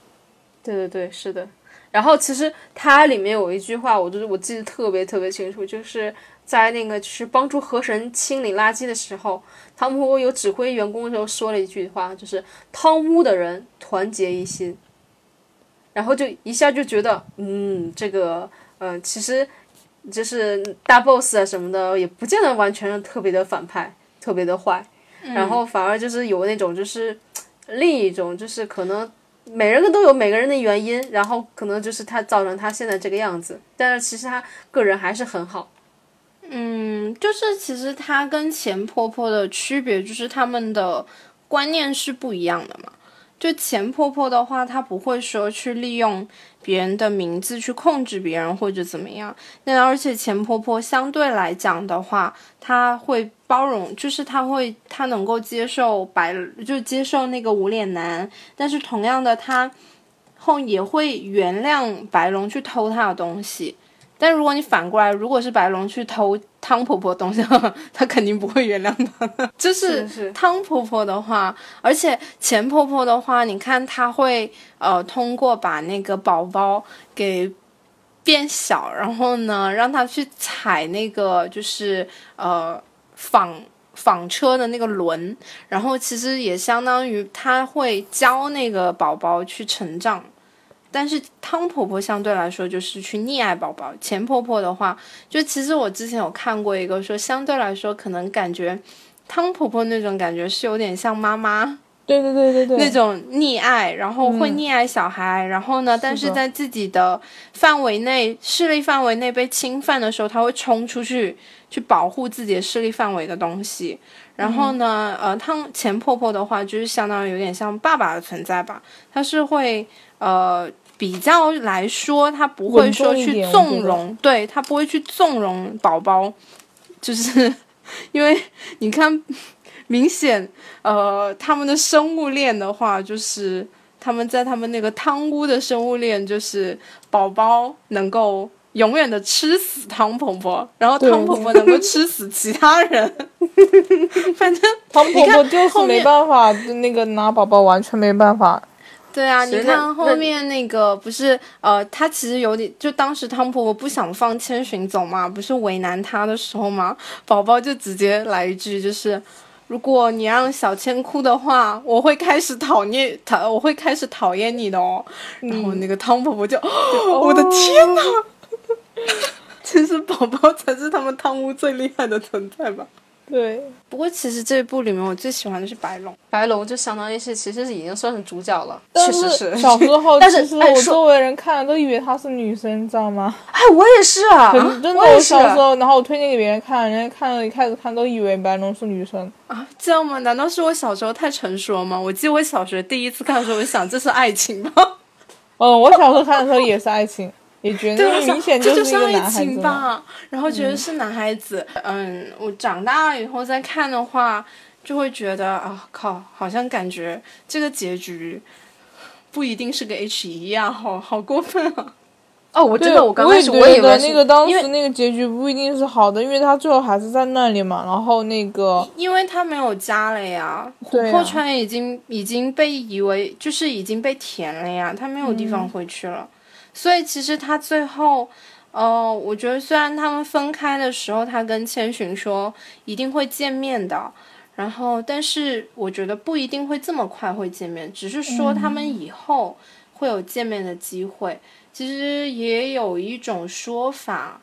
[0.64, 1.48] 对对对，是的。
[1.92, 6.12] 然后其实它里面有一句话，我就是我记得特别特别清楚，就是
[6.44, 9.44] 在那个就是帮助河神清理垃圾的时候，
[9.78, 14.76] 汤婆婆有指挥员工的时候说了一句话，就是汤屋的人团结一心。
[15.94, 18.50] 然后就一下就觉得，嗯，这个，
[18.80, 19.48] 嗯，其实。
[20.10, 24.84] 就是大 boss 啊什么的，也不见得完全特别的反派，特别的坏，
[25.22, 27.20] 然后反而就是有那种就是
[27.68, 29.10] 另一种，就是可能
[29.46, 35.72] 每人都有每个人的原因，然后可能就是他造成他现在这个样子，但是其实他个人还是很好。
[36.54, 41.06] 嗯，就是其实他跟钱婆婆的区别就是他们的
[41.48, 42.92] 观念是不一样的嘛。
[43.40, 46.28] 就钱婆婆的话，她不会说去利用
[46.62, 49.36] 别人的名字去控制别人或者怎么样。
[49.64, 58.30] 那而且钱婆婆相对来讲的话，她会包容，就是她会她能够接受白，就接受那个无脸男。
[58.56, 59.70] 但是同样的，她
[60.38, 63.76] 后也会原谅白龙去偷她的东西。
[64.22, 67.44] 但如果你反过来，如果是白龙去偷汤婆婆东西，
[67.92, 69.52] 他肯定不会原谅他的。
[69.58, 76.84] 就是汤婆婆的话，而且钱婆婆的话，你看她会呃通过把那个宝宝
[77.16, 77.52] 给
[78.24, 82.80] 变小，然后呢让他去踩那个就是呃
[83.16, 83.60] 纺
[83.96, 85.36] 纺车的那个轮，
[85.68, 90.24] 然后其实也相当于他会教那个宝宝去成长。
[90.92, 94.98] 但是汤婆婆相对来说就是去溺爱宝宝，钱婆婆的话，
[95.30, 98.78] 就其实我之前有看过一个说，相对来说可能感觉
[99.28, 107.20] 汤婆婆那种感觉是有点像妈妈，对对对对对，那种溺爱，然后会溺爱小孩，然后呢，但是在自己的
[107.54, 111.38] 范围内势力范围内被侵犯的时候，他会冲出去
[111.70, 113.98] 去保护自己的势力范围的东西，
[114.36, 118.82] 然后呢，呃，汤钱婆婆的话就是相当于有点像爸爸的存在吧，
[119.14, 119.88] 她是会
[120.22, 120.72] 呃。
[121.02, 126.32] 比较来说，他不会说去纵容，对他不会去纵容宝宝，
[127.02, 127.52] 就是
[128.12, 128.40] 因为
[128.78, 129.24] 你看，
[129.88, 130.48] 明显
[130.84, 133.68] 呃，他们的生物链的话，就是
[134.00, 136.78] 他们在他们那个汤屋的生物链，就是
[137.10, 143.12] 宝宝能够永远的吃死汤婆婆，然后汤婆婆能够吃死其他人，
[144.38, 148.62] 反正汤婆婆就是没办法，那个拿宝宝完全没办法。
[149.14, 156.96] 对啊，你看后面那个不是呃，他其实有点，就当时汤婆婆不想放千寻走嘛，不是为难他的时候嘛，
[157.26, 159.22] 宝宝就直接来一句，就是
[159.68, 165.04] 如果你让小千哭的话，我会开始讨厌讨，我会开始讨厌你的哦。
[165.40, 166.60] 然后那个汤婆婆就，
[167.22, 168.02] 我的天呐，
[169.64, 172.86] 其实宝宝才是他们汤屋最厉害的存在吧。
[173.32, 179.58] 对，不过其实这部里面我最喜欢的是白龙，白龙就相当于是其实是已经算是主角了，但确实是。
[179.58, 183.34] 小时候， 但是其实我周围人看了都以为她是女生，你知道吗？
[183.54, 189.32] 哎，我也是啊，真的，我也是小时候，然后我推荐给别人看，人家看了一开始看都以为白龙是女生。
[189.48, 190.20] 啊，这样吗？
[190.20, 191.98] 难道是我小时候太成熟了吗？
[191.98, 194.98] 我记得我小学第一次看的时候，我就想这是爱情吧？
[195.58, 201.66] 嗯， 我小时候看的时候也是爱情，也觉得明显这就是一个爱男孩子吧，然后觉得是男孩子。
[201.84, 204.44] 嗯，我长大了以后再看的话，
[204.84, 208.42] 就会觉得啊，靠，好像感觉这个结局
[209.32, 211.94] 不一定是个 H 一样，好好过分啊！
[212.54, 217.86] 哦，我对，真的，我刚开始我也觉得我以为那个当因为时那个结局不一定是好的，因为他最后还是在那里嘛。
[217.86, 226.28] 然后那个因为他没有家了呀，琥珀川已经已经被以为就是已经被填了呀，他没有地方回去了，
[226.74, 228.30] 所以其实他最后，
[228.72, 232.54] 呃，我觉得虽然他们分开的时候，他跟千寻说
[232.86, 234.12] 一定会见面的，
[234.56, 239.58] 然后但是我觉得不一定会这么快会见面，只是说他们以后
[239.94, 241.40] 会有见面的机会。
[241.74, 244.42] 其实也有一种说法，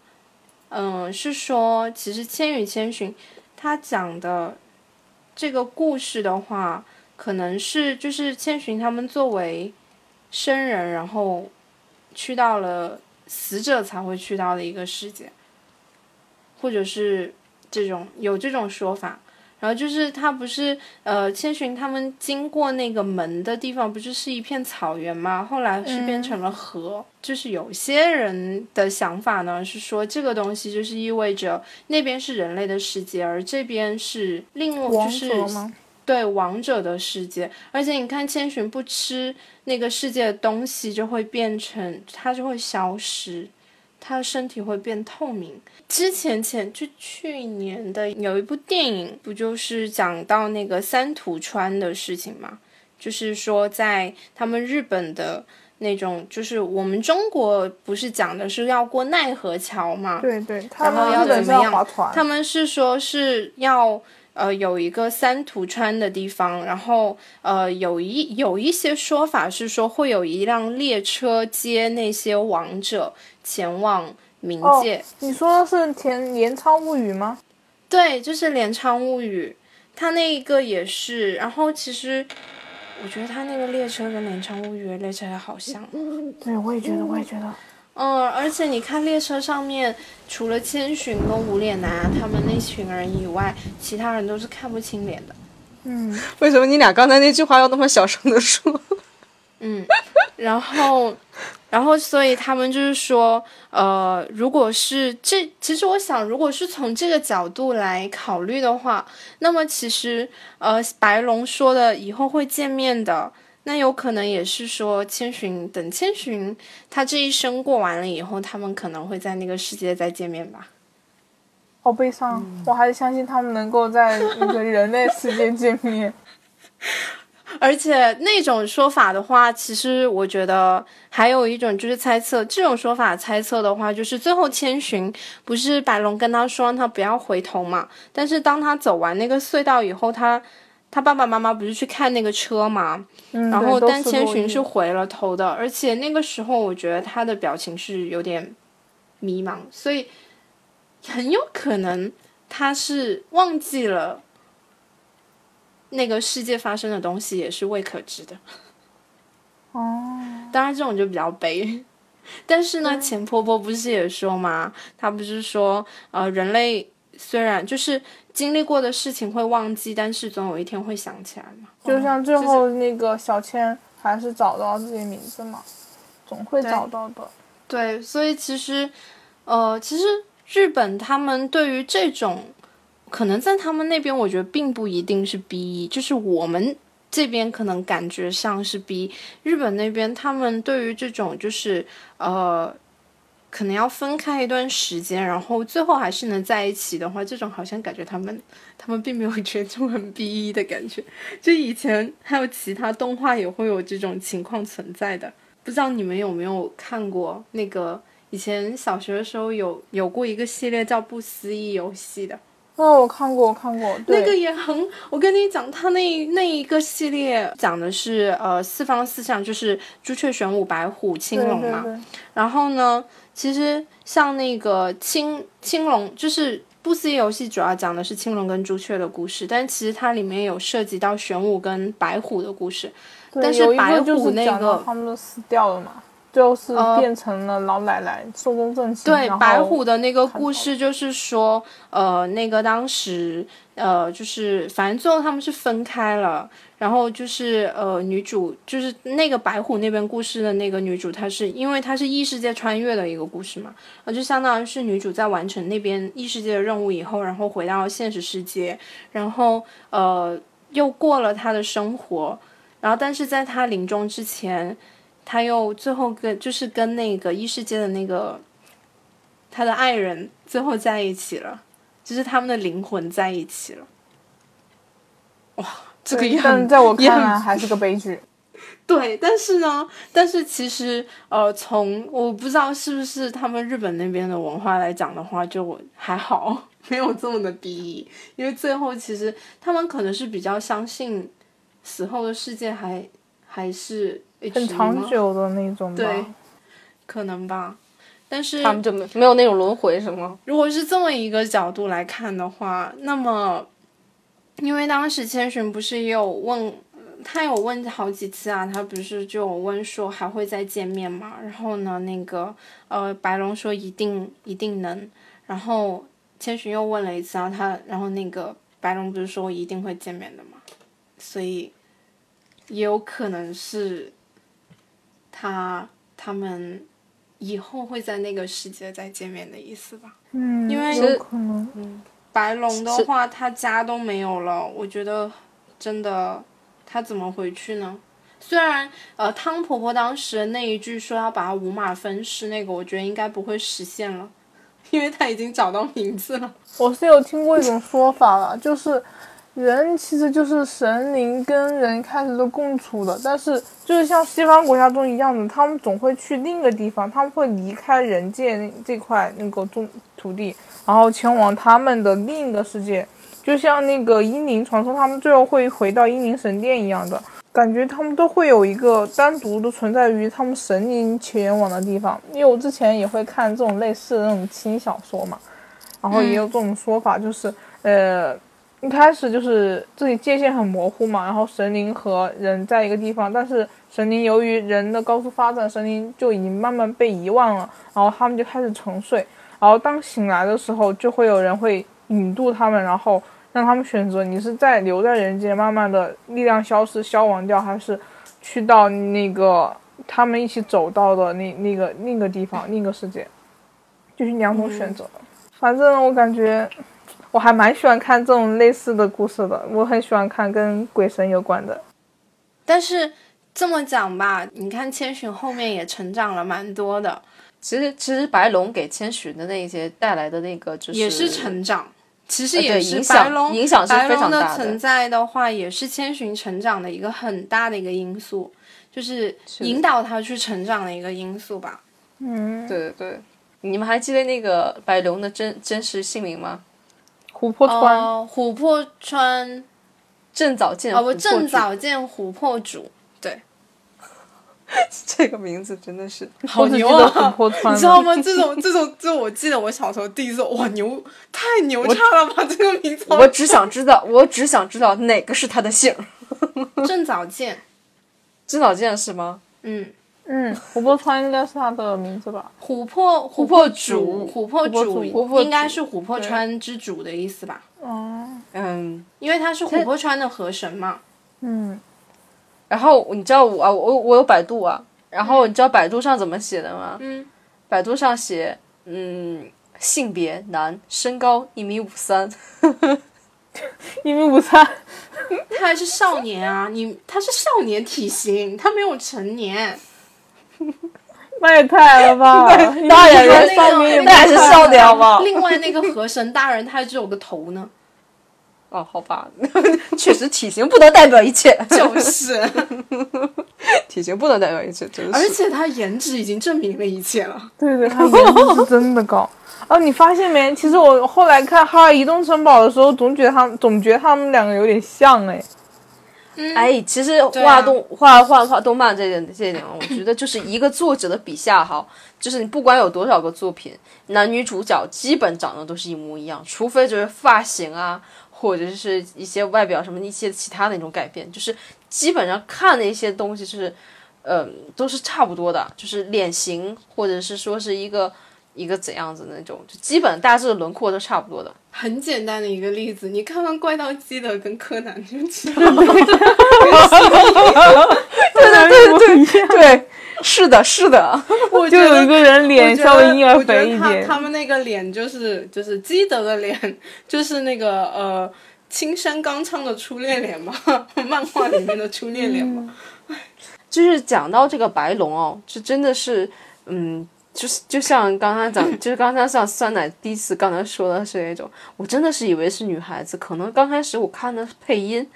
[0.70, 3.10] 嗯、是说其实《千与千寻》
[3.56, 4.56] 他讲的
[5.36, 6.84] 这个故事的话，
[7.16, 9.72] 可能是就是千寻他们作为
[10.30, 11.50] 生人，然后
[12.18, 15.30] 去到了死者才会去到的一个世界，
[16.60, 17.32] 或者是
[17.70, 19.20] 这种有这种说法。
[19.60, 25.46] 然后就是他不是呃，千寻他们经过那个门的地方，不是是一片草原吗？
[25.48, 27.04] 后来是变成了河。
[27.22, 35.30] 就是有些人的想法呢，是说这个东西就是意味着那边是人类的世界，而这边是另外就是？
[36.08, 43.46] 对王者的世界，而且你看千寻不吃那个世界的东西，就会变成它就会消失，
[44.00, 45.60] 它的身体会变透明。
[45.86, 52.58] 之前前就去年的有一部电影，不就是讲到那个三土川的事情吗？
[52.98, 55.44] 就是说在他们日本的
[55.76, 60.20] 那种，就是我们中国不是讲的是要过奈何桥嘛？
[60.22, 64.02] 对对，他然后要们要怎么样，他们是说是要
[64.38, 75.04] 呃有一个三途川的地方，然后呃有一有一些说法是说会有一辆列车接那些王者前往冥哦界。
[75.18, 77.38] 你说的是田镰仓物语吗？
[77.88, 79.56] 对，就是镰仓物语，
[79.96, 81.34] 它那一个也是。
[81.34, 82.24] 然后其实
[83.02, 85.86] 我觉得它那个列车跟镰仓物语的列车也好像。
[86.42, 87.52] 对，我也觉得，我也觉得。
[88.00, 89.94] 嗯，而且你看列车上面，
[90.28, 95.34] 除了千寻跟无脸男啊他们那群人以外，其他人都是看不清脸的。
[95.82, 98.80] 嗯，为什么你俩刚才那句话要那么小声的说？
[99.60, 99.84] 嗯，
[100.36, 101.12] 然后，
[101.70, 109.04] 然后，所以他们就是说，呃，如果是这，其实我想，如果是从这个角度来考虑的话，
[109.40, 113.32] 那么其实，呃，白龙说的以后会见面的，
[113.68, 116.56] 那有可能也是说千寻等千寻
[116.88, 120.68] 他这一生过完了以后，他们可能会在那个世界再见面吧。
[121.82, 126.10] 好悲伤，我还是相信他们能够在那个人类世界见面。
[127.60, 132.42] 而且那种说法的话，其实我觉得还有一种就是猜测。
[132.46, 135.12] 这种说法猜测的话，就是最后千寻
[135.44, 137.86] 不是白龙跟他说让他不要回头嘛？
[138.14, 140.40] 但是当他走完那个隧道以后，他
[140.90, 143.06] 他爸爸妈妈不是去看那个车嘛？
[143.32, 148.54] 嗯，然后丹千寻是回了头的，而且那个时候我觉得他的表情是有点
[149.20, 150.06] 迷茫，所以
[151.06, 152.10] 很有可能
[152.48, 154.22] 他是忘记了
[155.90, 158.38] 那个世界发生的东西也是未可知的。
[159.72, 160.18] 哦，
[160.50, 161.84] 当然这种就比较悲。
[162.44, 168.00] 但是呢，钱婆婆不是也说嘛，她不是说，呃，人类虽然就是
[168.32, 171.68] 经历过的事情会忘记，但是总有一天会想起来嘛。
[171.84, 175.62] 就像最后那个小千还是找到自己名字嘛，
[176.26, 177.28] 总会找到的。
[177.66, 178.88] 对，所以其实，
[179.44, 180.04] 呃，其实
[180.46, 182.44] 日本他们对于这种，
[183.10, 186.74] 可能在他们那边，我觉得并不一定是 B 一，就是我们
[187.10, 192.74] 这边可能感觉像是 B，日本那边他们对于这种就是呃，
[193.50, 198.42] 可能要分开一段时间，然后最后还是能在一起的话，这种好像感觉他们
[198.76, 201.02] 他们并没有觉得很 B 一的感觉。
[201.40, 205.32] 就以前还有其他动画也会有这种情况存在的。
[205.64, 212.38] 不知道你们有没有看过那个以前小学的时候有有过一个系列叫《不思议游戏》的，
[212.76, 221.82] 哦我看过，我看过，对那个也很，我跟你讲，他那那一个系列讲的是呃四方四象，就是朱雀、玄武、白虎、青龙嘛。
[221.82, 222.02] 对对对
[222.32, 223.04] 然后呢，
[223.38, 232.90] 其实像那个青青龙，就是《不不思议游戏主要讲的是青龙跟朱雀的故事，但其实它里面有涉及到玄武跟白虎的故事。
[233.30, 239.04] 对但是白虎那个他们都死掉了嘛，就是呃变成了老奶奶寿终正寝。
[239.04, 243.46] 对白虎的那个故事，就是说，呃，那个当时，
[243.78, 253.74] 呃，就是反正最后他们是分开了，然后就是呃，女主就是那个白虎那边故事的那个女主，她是因为她是异世界穿越的一个故事嘛，
[254.04, 258.78] 呃，就相当于是女主在完成那边异世界的任务以后，然后回到现实世界，
[259.12, 260.38] 然后呃，
[260.70, 262.38] 又过了她的生活，
[262.80, 264.76] 然后但是在她临终之前。
[265.30, 268.40] 她又最后跟就是跟那个异世界的那个
[269.50, 271.62] 他的爱人最后在一起了，
[272.08, 273.86] 就是他们的灵魂在一起了。
[275.56, 275.66] 哇，
[276.02, 278.18] 这个对也很但在我看来还是个悲剧。
[278.86, 291.30] 对，但是呢，但是其实呃，从我不知道是不是他们日本那边的文化来讲的话，就还好， 没有这么的逼义，因为最后其实他们可能是比较相信
[291.82, 293.06] 死后的世界还
[293.46, 296.02] 还是很长久的那种吧。
[296.02, 296.24] 对
[297.04, 297.76] 可能吧。
[298.28, 300.38] 但是他们就没没有那种轮回是吗？
[300.44, 303.66] 如果是这么一个角度来看的话，那么，
[304.58, 306.72] 因为当时千寻不是也有问，
[307.24, 311.36] 他有问好几次啊，他不是就有问说还会再见面吗？
[311.42, 312.54] 然后呢，那个
[312.88, 315.10] 呃白龙说一定一定能，
[315.46, 316.04] 然后
[316.38, 320.58] 千寻又问了一次啊，他然后那个白龙不是说一定会见面的吗？
[321.16, 321.72] 所以
[322.68, 324.12] 也有可能是
[325.32, 326.84] 他他们
[327.38, 330.16] 以后会在那个世界再见面的意思吧。
[330.32, 331.68] 嗯，因为有可能。
[331.74, 335.28] 嗯白龙的话，他家都没有了，我觉得
[335.76, 336.40] 真的
[336.86, 337.98] 他怎么回去呢？
[338.38, 344.28] 虽然呃，汤婆婆当时那一句说要把他五马分尸，那个我觉得应该不会实现了，
[344.90, 346.54] 因为他已经找到名字了。
[346.76, 349.02] 我是有听过一种说法了，就是
[349.58, 360.54] 人其实就是神灵跟人开始都共处的，但是就是像西方国家中一样的，他们总会去另一个地方，他们会离开人界那这块那个中土地，
[360.86, 363.04] 然后前往他们的另一个世界，
[363.42, 367.20] 就像那个英灵传说，他们最后会回到英灵神殿一样的。
[367.50, 375.36] 感觉他们都会有一个单独的存在于他们神灵前往的地方，因为我之前也会看这种类似的那种轻小说嘛，
[376.00, 377.52] 然后也有这种说法，就是、
[377.82, 378.36] 呃，
[378.80, 389.26] 一开始就是自己界限很模糊嘛，然后神灵和人在一个地方，但是神灵由于人的高速发展，神灵就已经慢慢被遗忘了，然后他们就开始沉睡，
[389.58, 393.20] 然后当醒来的时候，就会有人会引渡他们，然后
[393.52, 397.98] 让他们选择你是在留在人间，慢慢的力量消失消亡掉，还是
[398.40, 399.74] 去到那个
[400.06, 403.26] 他们一起走到的那那个另一个地方，另一个世界，
[404.14, 405.04] 就是两种选择。
[405.58, 406.68] 反正我感觉
[407.30, 411.80] 我还蛮喜欢看这种类似的故事的，我很喜欢看跟鬼神有关的。
[412.64, 413.12] 但是
[413.54, 417.20] 这么讲吧，你看千寻后面也成长了蛮多的，
[417.60, 421.86] 其实其实白龙给千寻的那些带来的那个就是也是成长。
[422.28, 428.52] 其实也是影响白龙影响是白非常龙的存在的话，也是千寻成长的一个很大的一个因素，
[428.92, 431.80] 就是引导他去成长的一个因素吧。
[432.18, 433.20] 嗯，对对对。
[433.62, 436.60] 你们还记得那个白龙的真真实姓名吗？
[437.38, 439.64] 琥珀川，哦，琥珀川
[440.32, 443.40] 郑早见哦不，琥珀主正早见琥珀主，对，
[445.06, 447.30] 这个名字真的是好牛啊琥！
[447.36, 448.14] 珀川你知道吗？
[448.16, 452.44] 这种这种这，我记得我小时候第一次，哇牛，太牛叉了吧！
[452.44, 456.04] 这个名字，我只想知道，我只想知道哪个是他的姓儿。
[456.86, 457.62] 正早见，
[458.46, 459.40] 郑早见是吗？
[459.62, 459.92] 嗯，
[460.30, 462.52] 嗯，琥珀川应该是他的名字吧？
[462.60, 465.02] 琥珀琥珀主，琥珀主
[465.42, 467.62] 应该是琥珀川之主的意思吧？
[467.80, 469.04] 哦，嗯。
[469.20, 471.00] 因为他是琥珀川的河神嘛。
[471.40, 471.80] 嗯，
[472.68, 476.98] 然后你知道我啊，我我有百度啊，然后你知道百度上怎么写的吗？
[477.00, 477.24] 嗯，
[477.66, 482.28] 百度上写，嗯，性别男，身高一米五三，
[484.04, 484.68] 一米五三，
[485.58, 489.78] 他还是少年啊，你他是少年体型，他没有成年。
[491.40, 492.48] 那也太了吧？
[492.88, 495.20] 当然了了，上面也那还是少年好不好？
[495.24, 497.68] 另外那个河神大人，他还只有个头呢。
[498.70, 499.26] 哦，好吧，
[499.96, 502.38] 确实体型不能代表一切，就是，
[503.88, 505.12] 体型不能代表一切，真是。
[505.14, 507.40] 而且他颜值已经证明了一切了。
[507.58, 509.28] 对对，他颜值是真的高。
[509.68, 510.54] 哦，你发现没？
[510.54, 515.42] 其实我后来看《哈尔移动城堡》的时候，总觉得他总觉得他们两个有点像哎。
[516.54, 521.86] 哎，其实画动画画画动漫这点这一点，我觉得就是一个作者的笔下哈，
[522.20, 523.76] 就是你不管有多少个作品，
[524.06, 531.54] 男女主角基本长得都是一模一样，除非就是发型啊，或者是一些外表什么一些其他的那种改变，就是
[531.88, 533.74] 基本上看的一些东西是，
[534.22, 538.12] 嗯、都是差不多的，就是脸型或者是说是一个
[538.58, 541.54] 一个怎样子的那种，就基本大致的轮廓都差不多的。
[541.70, 545.82] 很简单的一个例子，你看看怪盗基德跟柯南就知道了。
[548.34, 549.88] 对对对对，对，
[550.22, 551.22] 是的，是的。
[551.52, 558.28] 我就有一个人脸稍微婴儿肥一点，他们那个脸就是就是基德的脸，就是那个呃
[558.68, 560.52] 青山刚昌的初恋脸嘛，
[561.06, 562.74] 漫画里面的初恋脸嘛。
[563.70, 566.28] 就是讲到这个白龙哦，这真的是，
[566.66, 567.06] 嗯，
[567.38, 575.08] 就是就像刚刚讲， 就是刚才像酸奶第一次刚才说的是那种，我真的是以为是女孩子，可能刚开始我看的配音，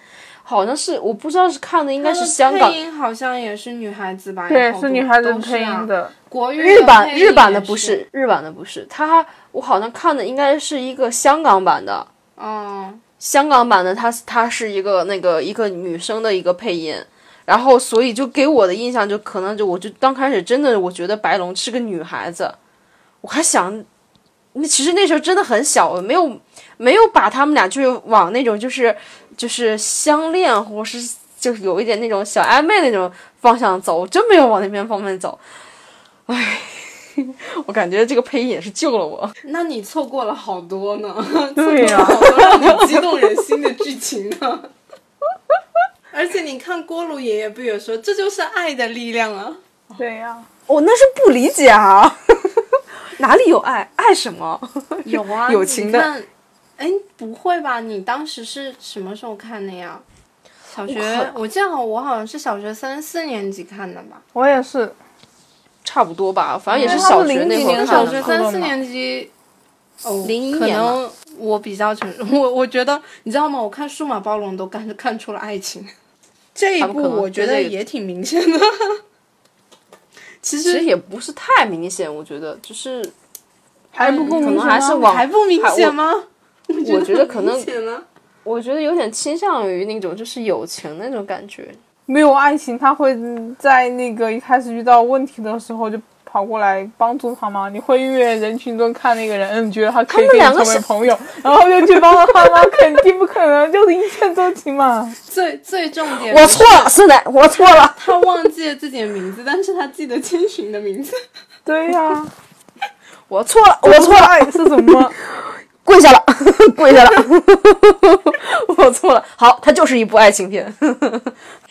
[0.45, 4.49] 好像是我不知道是看的应该是香港配音好像也是女孩子吧？
[4.49, 6.13] 对是女孩子配啊音的。
[6.29, 12.07] 国语日版日版的不是，日版的不是，它我好像看的应该是一个香港版的，
[12.37, 16.95] 嗯，香港版的它它是一个那个一个女生的一个配音，
[17.45, 22.53] 然后所以就给我的印象就可能就我就刚开始真的我觉得白龙是个女孩子，
[23.21, 23.85] 我还想，
[24.53, 26.41] 那其实那时候真的很小，我没有
[26.77, 28.95] 没有把他们俩就是往那种就是
[29.37, 30.99] 就是相恋或是
[31.39, 35.39] 就是有一点那种小暧昧那种方向走，我真没有往那边方面走，
[36.27, 36.59] 唉。
[37.67, 39.31] 我感觉这个配音也是救了我。
[39.49, 41.15] 那你错过了好多呢，
[41.55, 44.63] 对呀好多让你激动人心的剧情呢。
[46.13, 49.57] 而且你看锅炉爷爷不也说，这就是爱的力量啊！
[49.99, 52.19] 对呀、我、那是不理解啊，
[53.19, 53.91] 哪里有爱？
[53.97, 54.61] 爱什么？
[55.05, 56.23] 有啊， 友情的。
[56.77, 57.81] 哎，不会吧？
[57.81, 60.01] 你当时是什么时候看的呀？
[60.75, 64.23] 小学，我记得好，我好像是小学三四年级看的吧。
[64.33, 64.95] 我也是。
[65.85, 69.29] 差不多吧，反正也是小学那会儿看的小学三四年级，
[70.05, 72.25] 哦，零一可年嘛能我比较成熟。
[72.31, 73.61] 我我觉得，你知道吗？
[73.61, 75.85] 我看《数码暴龙》都看看出了爱情，
[76.63, 78.59] 这一部他们可能我觉得也挺明显的。
[80.41, 83.05] 其其实实也不是太明显，我觉得就是
[83.91, 86.15] 还不够可能明显吗还是往还不明 显吗？
[86.69, 87.61] 我觉得可能
[88.45, 91.69] 我觉得有点倾向于那种就是友情那种感觉。
[92.07, 93.17] 没有爱情，他会
[93.59, 95.97] 在那个一开始遇到问题的时候就
[96.33, 97.69] 跑过来帮助他吗？
[97.69, 102.63] 你会因为人群中看那个人，嗯，觉得他可以跟你他们两个是成为朋友，然后就去帮了他吗？
[102.73, 105.15] 肯定不可能，就是一见钟情嘛。
[105.29, 107.95] 最最重点，我错了，是的，我错了。
[108.03, 111.13] 他忘记了自己的名字，但是他记得千寻的名字。
[111.65, 112.27] 对呀、
[113.29, 115.13] 我错了，我错了，爱是什么？
[115.85, 116.25] 跪下了，
[116.77, 117.11] 跪下了，
[118.79, 119.23] 我错了。
[119.37, 120.73] 好，它就是一部爱情片。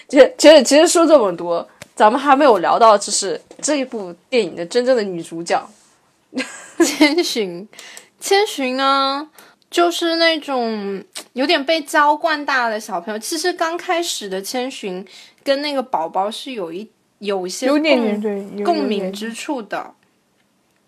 [0.07, 1.65] 其实，其实，其实说这么多，
[2.01, 5.63] 咱们还没有聊到，就是这一部电影的真正的女主角。
[6.83, 7.69] 千寻，
[8.19, 9.29] 千寻呢，
[9.69, 13.19] 就是那种有点被娇惯大的小朋友。
[13.19, 15.05] 其实刚开始的千寻
[15.43, 16.89] 跟那个宝宝是有一
[17.19, 19.93] 有一些有点共点对，共鸣之处的。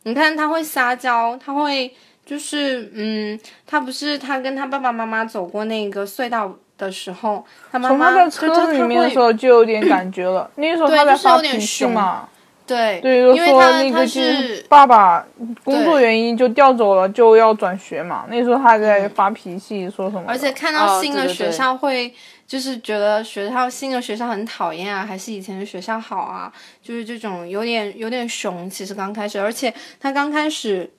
[0.01, 1.93] 你看他会撒娇，他会
[2.26, 12.28] 就是嗯，他不是他跟他爸爸妈妈走过那个隧道的时候，他妈从他妈在车子里面的时候就有点感觉了， 那个时候他在发脾气嘛，
[12.66, 15.26] 对对，就因为说他他那个是是爸爸
[15.64, 18.26] 工作原因就调走了，就要转学嘛。
[18.30, 20.24] 那时候他还在发脾气，说什么？
[20.28, 22.14] 而且看到新的学校会，
[22.48, 26.52] 就是觉得学校新的学校很讨厌啊，还是以前的学校好啊？
[26.82, 28.70] 就是这种有点有点熊。
[28.70, 30.90] 其实刚开始，而且他刚开始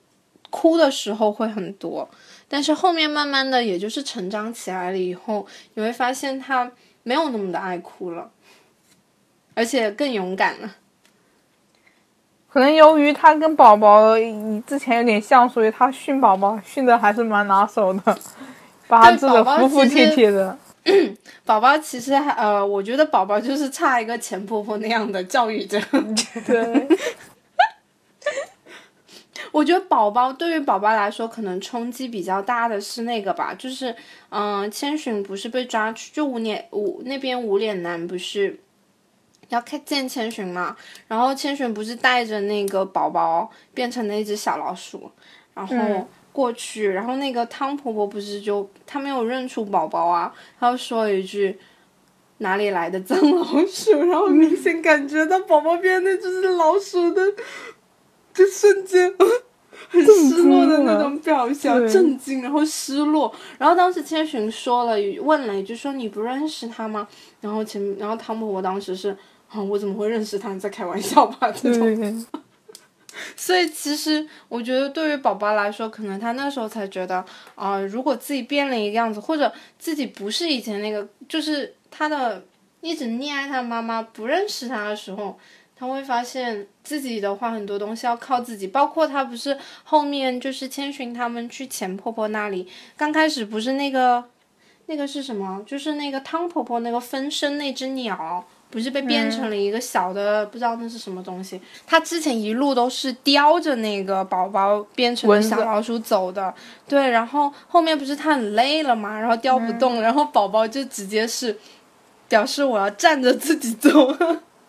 [0.51, 2.07] 哭的时候会很多，
[2.47, 6.71] 但是后面慢慢的，也就是成长起来了以后，你会发现他
[7.03, 8.29] 没有那么的爱哭了，
[9.53, 10.75] 而且更勇敢了。
[12.49, 14.15] 可能由于他跟宝宝
[14.65, 18.17] 之前有点像，所以他训宝宝训的还是蛮拿手的，
[18.87, 20.57] 把他治的服服帖帖的。
[21.43, 25.81] 宝宝其实还呃，我觉得宝宝就是差一个钱婆婆那样的教育者。
[26.45, 26.87] 对，
[29.55, 33.89] 我觉得宝宝对于宝宝来说，可能冲击比较大的是那个吧，就是
[34.27, 38.59] 嗯、呃千寻不是被抓去，就无脸无那边无脸男不是
[39.47, 40.75] 要看见千寻嘛，
[41.07, 45.09] 然后千寻不是带着那个宝宝变成了一只小老鼠，
[45.53, 51.57] 然后嗯过去，然后那个汤婆婆不是就她没有认出宝宝啊，她就说了一句。
[52.39, 53.97] 哪里来的脏老鼠？
[54.09, 57.21] 然后明显感觉到宝宝变那只老鼠的
[58.35, 59.11] 这瞬间，
[59.89, 63.33] 很失落的那种表情，震惊，然后失落。
[63.57, 67.07] 然后当时千寻说了问了一句说你不认识他吗？
[67.39, 69.15] 然后前然后汤婆婆当时是
[69.49, 70.53] 啊我怎么会认识他？
[70.53, 71.49] 你在开玩笑吧？
[71.51, 72.25] 这种。
[73.37, 77.23] 所以其实我觉得对于宝宝来说，可能他那时候才觉得
[77.55, 82.43] 啊、如果自己变了一个样子，或者自己不是以前那个，就是他的
[82.81, 85.39] 一直溺爱他的妈妈不认识他的时候，
[85.77, 94.23] 他会发现自己的话很多东西要靠自己，包括他不是后面就是千寻他们去钱婆婆那里，刚开始不是那个
[94.85, 95.61] 那个是什么？
[95.65, 98.45] 就是那个汤婆婆那个分身那只鸟。
[98.67, 101.61] 不是被变成了一个小的，不知道那是什么东西。
[101.87, 106.53] 他之前一路都是叼着那个宝宝变成的蚊子小老鼠走的，
[106.85, 107.09] 对。
[107.09, 111.57] 然后后面不是他很累了嘛，然后叼不动，然后宝宝就直接是
[112.27, 113.89] 表示我要站着自己走。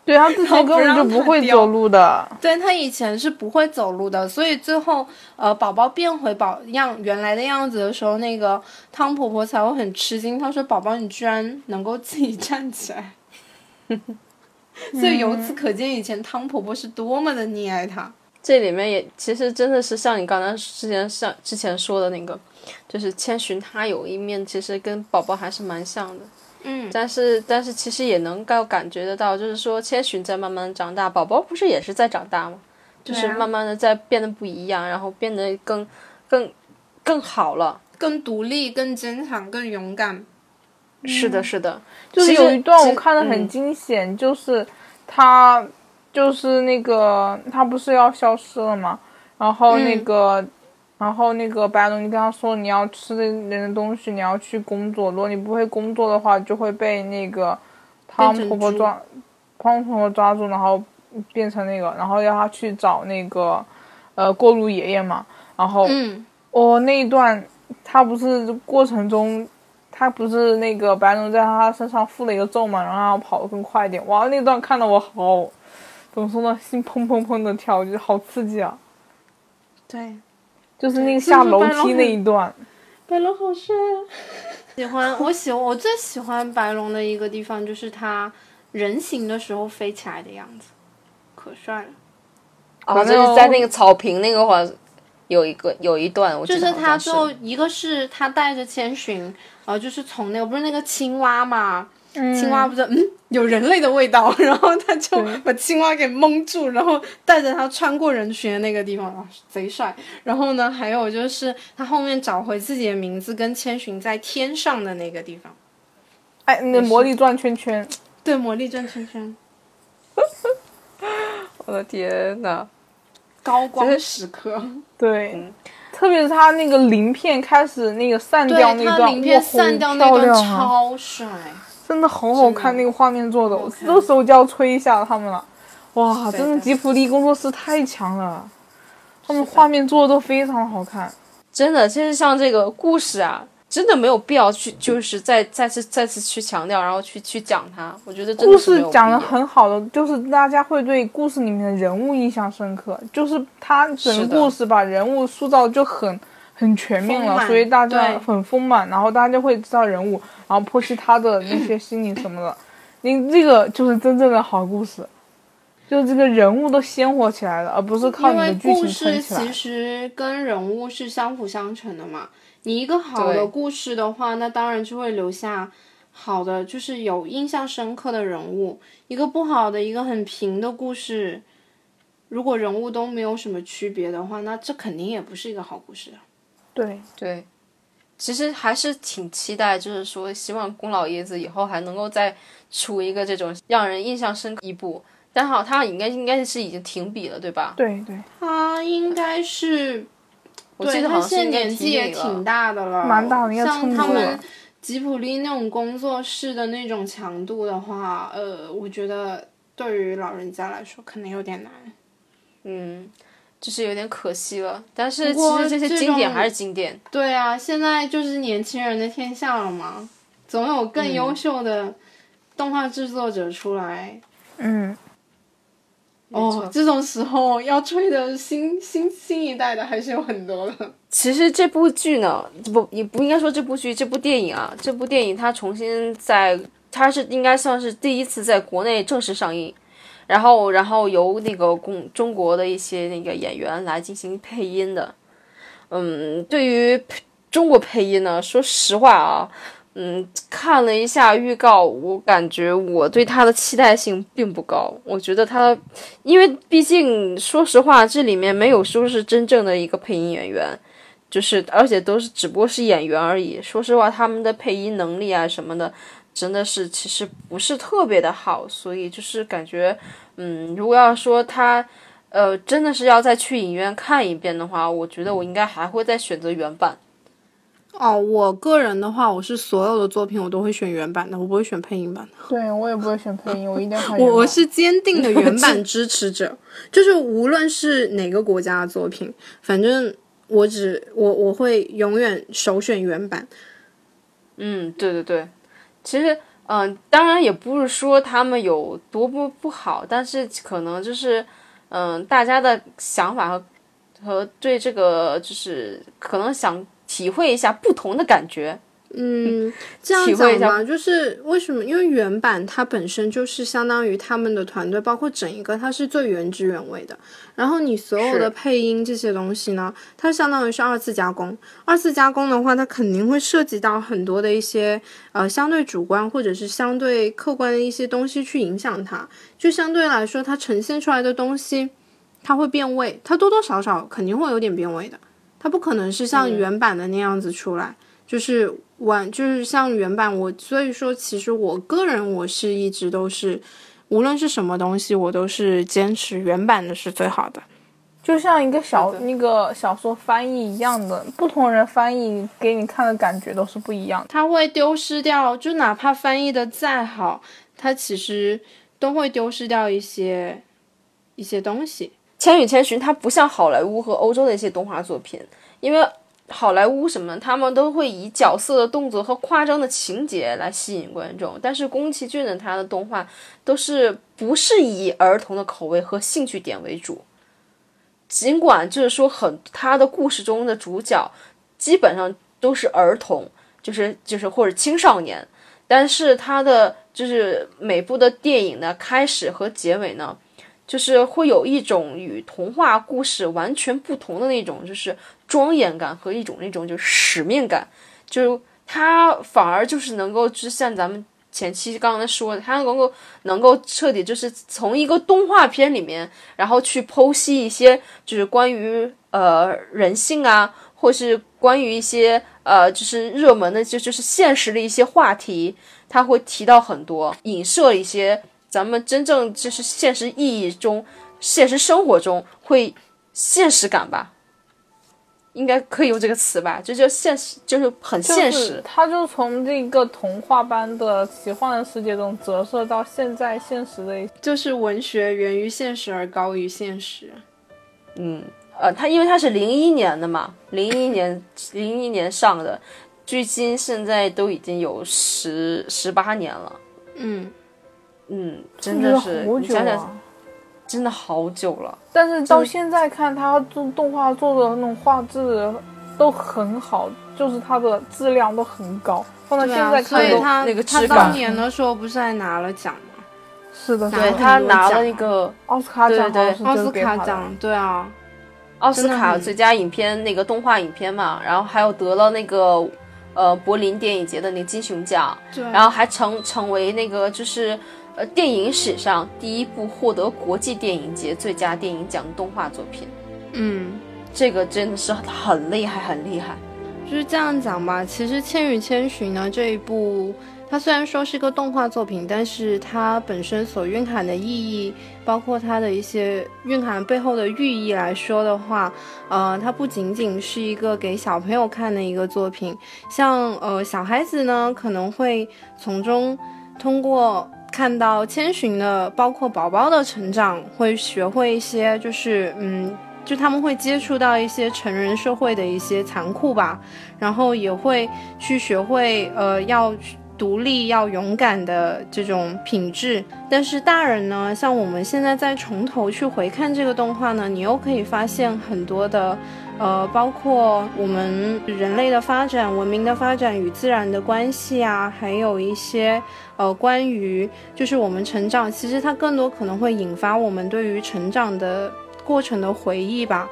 [0.07, 2.27] 对，他自从根本就不会走路的。
[2.41, 5.05] 对他以前是不会走路的，所以最后
[5.35, 13.11] 呃宝宝变回宝样原来的样子的时候，那个汤婆婆才会很吃惊，她说：“宝宝，你居然能够自己站起来。
[14.95, 18.13] ”所以由此可见，以前汤婆婆是多么的溺爱他。
[18.43, 22.39] 这里面也其实真的是像你刚才之前像之前说的那个，
[22.89, 26.25] 就是千寻他有一面其实跟宝宝还是蛮像的，
[26.69, 32.59] 嗯，但是但是其实也能够感觉得到，就是说千寻在慢慢长大，宝宝不是也是在长大吗？
[33.05, 35.87] 就是慢慢的在变得不一样，然后变得更
[36.29, 36.51] 更
[37.05, 37.81] 更好了。
[37.97, 40.25] 更独立、更坚强、更勇敢。
[41.05, 44.67] 是的，是的，就是有一段我看的很嗯惊险，就是
[45.07, 45.64] 他
[46.12, 48.99] 就是那个他不是要消失了吗？
[49.39, 50.45] 然后那嗯个，
[50.99, 57.59] 然后那个白龙，你跟他说你要吃的人的东西，你要去工作，如果你不会工作的话，就会被那个
[58.09, 58.99] 汤婆婆抓，
[59.59, 60.82] 汤婆婆抓住，然后
[61.32, 63.64] 变成那个，然后要他去找那个
[64.14, 67.44] 呃过路爷爷嘛，然后嗯，哦，那一段
[67.84, 69.47] 他不是过程中，
[69.90, 74.07] 他不是那个白龙在他身上附了一个咒嘛，然后让他跑得更快一点。
[74.07, 75.47] 哇，那段看得我好，
[76.14, 78.78] 怎么说呢，心砰砰砰的跳，就是好刺激啊！
[79.86, 80.16] 对，
[80.79, 82.55] 就是那个下楼梯那一段，
[83.07, 83.97] 白龙好帅啊！
[84.77, 88.31] 喜欢，我喜欢，我最喜欢白龙的一个地方就是他
[88.72, 90.68] 人形的时候飞起来的样子，
[91.35, 91.89] 可帅了。
[92.85, 94.62] 啊，反正就是在那个草坪那个话，
[95.29, 101.89] 有一个有一段，就是他最后一个是他带着千寻，呃，就是从那个不是那个青蛙嘛，
[102.35, 102.99] 青蛙不是嗯
[103.29, 109.95] 有人类的味道， 然后他就把青蛙给蒙住，然后带着他穿过人群的那个地方，啊，贼帅。
[110.23, 115.53] 然后呢，还有就是他后面找回自己的名字，跟千寻在天上的那个地方，
[116.45, 117.87] 哎，那魔力转圈圈，
[118.23, 119.37] 对，魔力转圈圈，
[121.67, 122.67] 我的天呐，
[123.43, 124.62] 高光时刻。
[124.97, 125.53] 对，
[125.93, 130.33] 特别是他那个鳞片开始那个散掉那段，他鳞片散掉那段！
[130.35, 131.27] 超帅，
[131.87, 135.45] 真的好好看，那个画面做的，我这时候就要吹一下他们了。
[135.95, 138.47] 哇，真的吉普力工作室太强了，
[139.26, 141.11] 他们画面做的都非常好看。
[141.53, 147.97] 真的，其实像这个故事啊，真的没有必要去，就是再再次再次去强调，然后去去讲它。
[148.05, 156.20] 我觉得真故事讲的很好的，就是大家会对故事里面的人物印象深刻，就是他整个故事把人物塑造就很
[156.59, 162.57] 很全面了，所以大家很丰满，然后大家就会知道人物，然后剖析他的那些 心理什么的。
[163.03, 165.07] 你这个就是真正的好故事，
[165.87, 169.53] 就是这个人物都鲜活起来了，而不是靠因为你的剧情故事撑起来其。
[169.53, 172.31] 实跟人物是相辅相成的嘛。
[172.63, 175.71] 你一个好的故事的话，那当然就会留下
[176.11, 178.81] 好的，就是有印象深刻的人物。
[179.09, 181.43] 一个不好的，一个很平的故事，
[182.31, 186.19] 如果人物都没有什么区别的话，那这肯定也不是一个好故事啊。
[186.77, 187.45] 对，对，
[188.18, 192.37] 其实还是挺期待，就是说，希望宫老爷子以后还能够再
[192.70, 195.03] 出一个这种让人印象深刻一部。
[195.33, 197.74] 但好，他应该应该是已经停笔了，对吧？
[197.77, 200.07] 对对，他应该是，
[200.77, 204.39] 我记得好像现在年纪也挺大的了，蛮大的应该像他们
[204.81, 211.72] 吉普力那种工作室的那种强度的话，呃，我觉得对于老人家来说可能有点难。
[212.64, 213.11] 嗯，
[213.67, 214.81] 就是有点可惜了。
[214.95, 216.97] 但是其实这些经典还是经典。
[217.11, 220.09] 对啊，现在就是年轻人的天下了嘛，
[220.47, 221.93] 总有更优秀的
[222.57, 224.21] 动画制作者出来。
[224.59, 224.97] 嗯，
[226.29, 230.93] 哦，这种时候要吹的新新新一代的还是有很多的。
[231.11, 236.57] 其实这部剧呢，不也不应该说这部剧，这部电影啊，这部电影它重新在，
[236.93, 239.75] 它是应该算是第一次在国内正式上映。
[240.27, 245.14] 然后然后由那个中中国的一些那个演员来进行配音的。
[245.89, 247.01] 嗯，对于
[247.51, 249.49] 中国配音呢，说实话啊，
[249.95, 254.93] 嗯，看了一下预告，我感觉我对他的期待性并不高。
[255.05, 255.74] 我觉得他，
[256.24, 260.77] 因为毕竟说实话，这里面没有说是真正的一个配音演员，
[261.31, 263.62] 就是而且都是只不过是演员而已。
[263.62, 265.95] 说实话，他们的配音能力啊什么的，
[266.37, 269.99] 真的是其实不是特别的好，所以就是感觉，
[270.37, 271.84] 嗯，如果要说他。
[272.28, 276.99] 呃，真的是要再去影院看一遍的话，我觉得我应该还会再选择原版。
[277.93, 282.32] 哦，我个人的话，我是所有的作品我都会选原版的，我不会选配音版的。
[282.51, 286.59] 对我也不会选配音，我一定 我我是坚定的原版 支持者，
[286.93, 289.32] 就是无论是哪个国家的作品，
[289.62, 290.14] 反正
[290.49, 293.49] 我只我我会永远首选原版。
[294.59, 295.49] 嗯，对对对，
[296.07, 301.45] 其实嗯，当然也不是说他们有多不不好，但是可能就是。
[301.89, 303.65] 嗯，大家的想法和
[304.25, 308.77] 和对这个就是可能想体会一下不同的感觉。
[309.15, 311.83] 嗯，这样讲吧，就是为什么？
[311.85, 317.17] 因为原版它本身就是相当于他们的团队，包括整一个，它是最原汁原味的。
[317.55, 321.57] 然后你所有的配音这些东西呢，它相当于是二次加工。
[321.85, 325.01] 二次加工的话，它肯定会涉及到很多的一些
[325.33, 329.27] 呃相对主观或者是相对客观的一些东西去影响它。
[329.57, 331.89] 就相对来说，它呈现出来的东西，
[332.43, 335.19] 它会变味，它多多少少肯定会有点变味的。
[335.59, 337.95] 它不可能是像原版的那样子出来，
[338.27, 338.75] 就是。
[338.99, 343.61] 完就是像原版我，所以说其实我个人我是一直都是，
[344.09, 347.62] 无论是什么东西，我都是坚持原版的是最好的。
[348.22, 354.24] 就像一个小那个小说翻译一样的，不同人翻译给你看的感觉都是不一样。
[354.28, 357.42] 它会丢失掉，就哪怕翻译的再好，
[357.76, 358.59] 它其实
[358.99, 360.62] 都会丢失掉一些
[361.34, 362.07] 一些东西。
[362.42, 365.38] 《千与千寻》它不像好莱坞和欧洲的一些动画作品，
[365.80, 366.09] 因为。
[366.49, 373.26] 好莱坞什么，他们都会以角色的动作和夸张的情节来吸引观众，但是宫崎骏的他的动画
[373.64, 377.24] 都是不是以儿童的口味和兴趣点为主，
[378.28, 381.30] 尽管就是说很他的故事中的主角
[381.78, 383.49] 基本上都是儿童，
[383.82, 385.47] 就是就是或者青少年，
[385.88, 390.38] 但是他的就是每部的电影的开始和结尾呢。
[390.87, 395.16] 就是会有一种与童话故事完全不同的那种，就是
[395.49, 397.89] 庄严感和一种那种就是使命感，
[398.24, 403.12] 就它反而就是能够，就像咱们前期刚刚说的，它能够
[403.43, 415.74] 能够彻底就是从一个动画片里面，然后去剖析一些就是关于呃人性啊，或是关于一些呃就是热门的就就是现实的一些话题，
[416.09, 418.41] 它会提到很多，影射一些。
[418.69, 421.05] 咱们真正就是现实意义中、
[421.41, 422.95] 现实生活中会
[423.33, 424.33] 现实感吧，
[425.53, 426.81] 应该可以用这个词吧？
[426.83, 428.83] 就叫现实，就是很现实。
[428.85, 437.33] 它就从这个童话般的奇幻的世界中折射到现在现实的，就是文学源于现实而高于现实。
[438.17, 438.43] 嗯，
[438.79, 441.43] 呃，它因为它是零一年的嘛，零一年
[441.73, 442.81] 零一年上的，
[443.25, 446.73] 距今现在都已经有十十八年了。
[447.14, 447.51] 嗯。
[448.29, 450.18] 嗯，真的是，你想想，
[450.87, 451.97] 真的好久了。
[452.12, 455.72] 但是到现在看，他做动画做的那种画质
[456.18, 459.24] 都很好，就是它的质量都很高。
[459.49, 463.24] 放到现在看，他那个他当年的时候不是还拿了奖吗？
[463.72, 468.09] 是的，对他拿了一个奥斯卡奖，对奥斯卡奖，对啊，
[468.81, 472.85] 奥斯卡最佳影片那个动画影片嘛，然后还有得了那个
[473.35, 475.37] 呃柏林电影节的那个金熊奖，
[475.72, 477.79] 然后还成成为那个就是。
[478.17, 483.07] 呃，电影史上第一部获得国际电影节最佳电影奖的动画作品，
[483.53, 483.93] 嗯，
[484.33, 486.57] 这个真的是很厉害，很厉害。
[487.11, 490.35] 就是这样讲吧，其实《千与千寻》呢这一部，
[490.71, 498.91] 它虽然说是个动画作品，但是它本身所蕴含的意义，包括它的一些蕴含背后的寓意来说的话，
[499.29, 502.75] 呃，它不仅仅是一个给小朋友看的一个作品，
[503.11, 505.47] 像呃小孩子呢可能会
[505.77, 506.37] 从中
[506.79, 507.47] 通过。
[507.77, 512.91] 看到千寻的，包括宝宝的成长，会学会一些，就是嗯，
[513.22, 516.81] 就他们会接触到一些成人社会的一些残酷吧，
[517.18, 518.09] 然后也会
[518.39, 519.95] 去学会呃要
[520.39, 523.22] 独立、要勇敢的这种品质。
[523.51, 529.37] 但是大人呢，像我们现在再从头去回看这个动画呢，你又可以发现很多的
[529.79, 536.22] 呃，包括我们人类的发展、文明的发展与自然的关系啊，还有一些
[536.57, 541.93] 呃关于就是我们成长，其实它更多可能会引发我们对于成长的
[542.24, 543.47] 过程的回忆吧。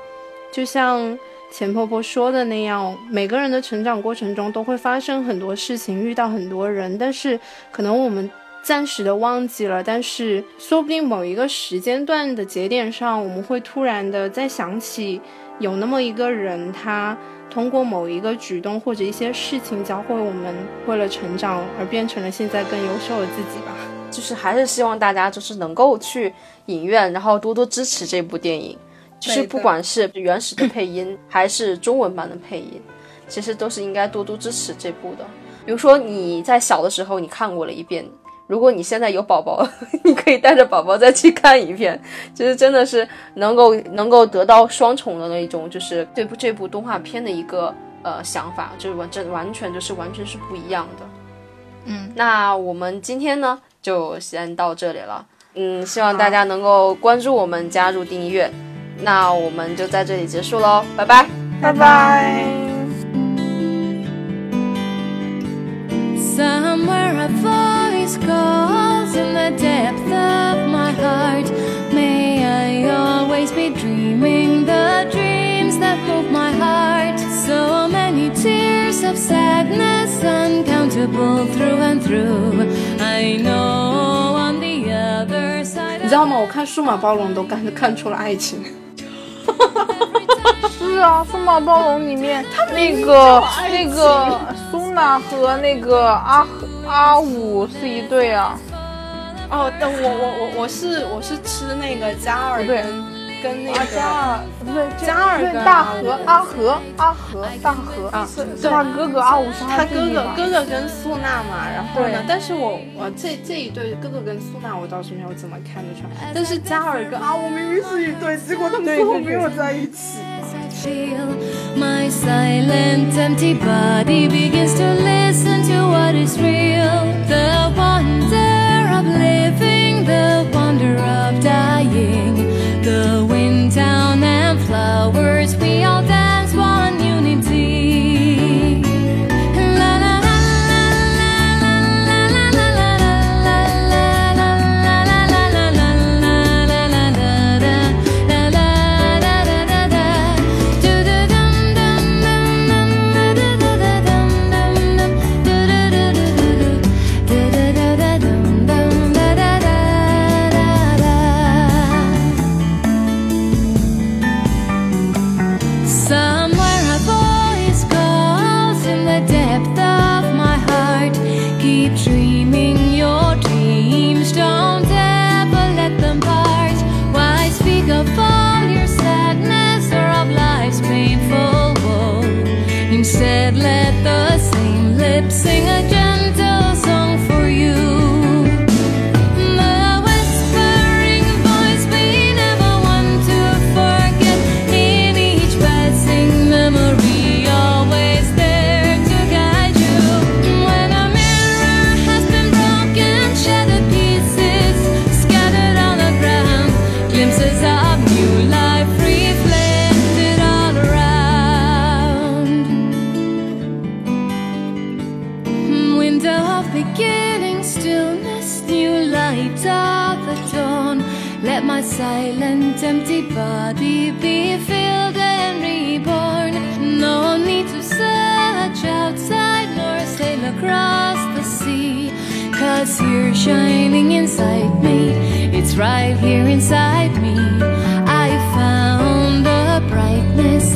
[0.50, 1.18] 就像
[1.52, 7.38] 钱婆婆说的那样，每个人的成长过程中都会发生很多事情，遇到很多人，但是
[7.70, 8.30] 可能我们
[8.62, 15.20] 暂时的忘记了，但是说不定某一个时间段的节点上，我们会突然的再想起。
[15.60, 17.16] 有那么一个人，他
[17.48, 20.54] 通过某一个举动或者一些事情，教会我们
[20.86, 23.72] 为了成长而变成了现在更优秀的自己吧。
[24.10, 26.32] 就是还是希望大家就是能够去
[26.66, 28.76] 影院，然后多多支持这部电影。
[29.20, 32.82] 就是不管是原始的配音，还是中文版的配音，
[33.26, 35.24] 其实都是应该多多支持这部的。
[35.64, 38.04] 比如说你在小的时候你看过了一遍。
[38.46, 39.66] 如果你现在有宝宝，
[40.04, 41.98] 你可以带着宝宝再去看一遍，
[42.34, 51.06] 就是真的是能够能够得到双重的那一种，就是对这部动画片的一个呃想法，就是完这完全就是完全是不一样的。
[51.86, 55.24] 嗯，那我们今天呢就先到这里了，
[55.54, 58.50] 嗯，希望大家能够关注我们，加入订阅，
[59.02, 61.26] 那我们就在这里结束喽，拜拜，
[61.62, 62.44] 拜拜。
[66.36, 67.28] Somewhere a
[68.03, 71.49] voice calls in the depth of my heart.
[71.93, 77.19] May I always be dreaming the dreams that move my heart.
[77.19, 82.67] So many tears of sadness, uncountable through and through.
[82.99, 85.99] I know on the other side.
[86.01, 86.37] 你知道吗？
[86.37, 88.63] 我看数码暴龙都看看出了爱情。
[90.77, 94.39] 是啊，数码暴龙里面那个那个
[94.69, 96.45] 苏娜和那个阿
[96.86, 98.58] 阿五是一对啊。
[99.50, 102.82] 哦，但我我我我是我是吃那个加尔跟
[103.42, 108.08] 跟那个加尔不对加尔跟大和阿和阿和大和。
[108.08, 120.18] 啊，是是他哥哥阿五是他哥哥哥哥跟素娜嘛，然后呢，但是我我这这一对哥哥跟素娜我倒是没有怎么看得出来，但是加尔跟阿五明明是一对，结果他们最后没有在一起。
[120.82, 121.26] Feel.
[121.76, 126.96] My silent empty body begins to listen to what is real.
[127.32, 132.34] The wonder of living the wonder of dying.
[132.82, 136.02] The wind down and flowers we all
[183.04, 186.03] Instead, let the same lips sing a
[233.04, 235.10] tear shining inside me.
[235.58, 237.36] It's right here inside me.
[238.24, 240.73] I found the brightness.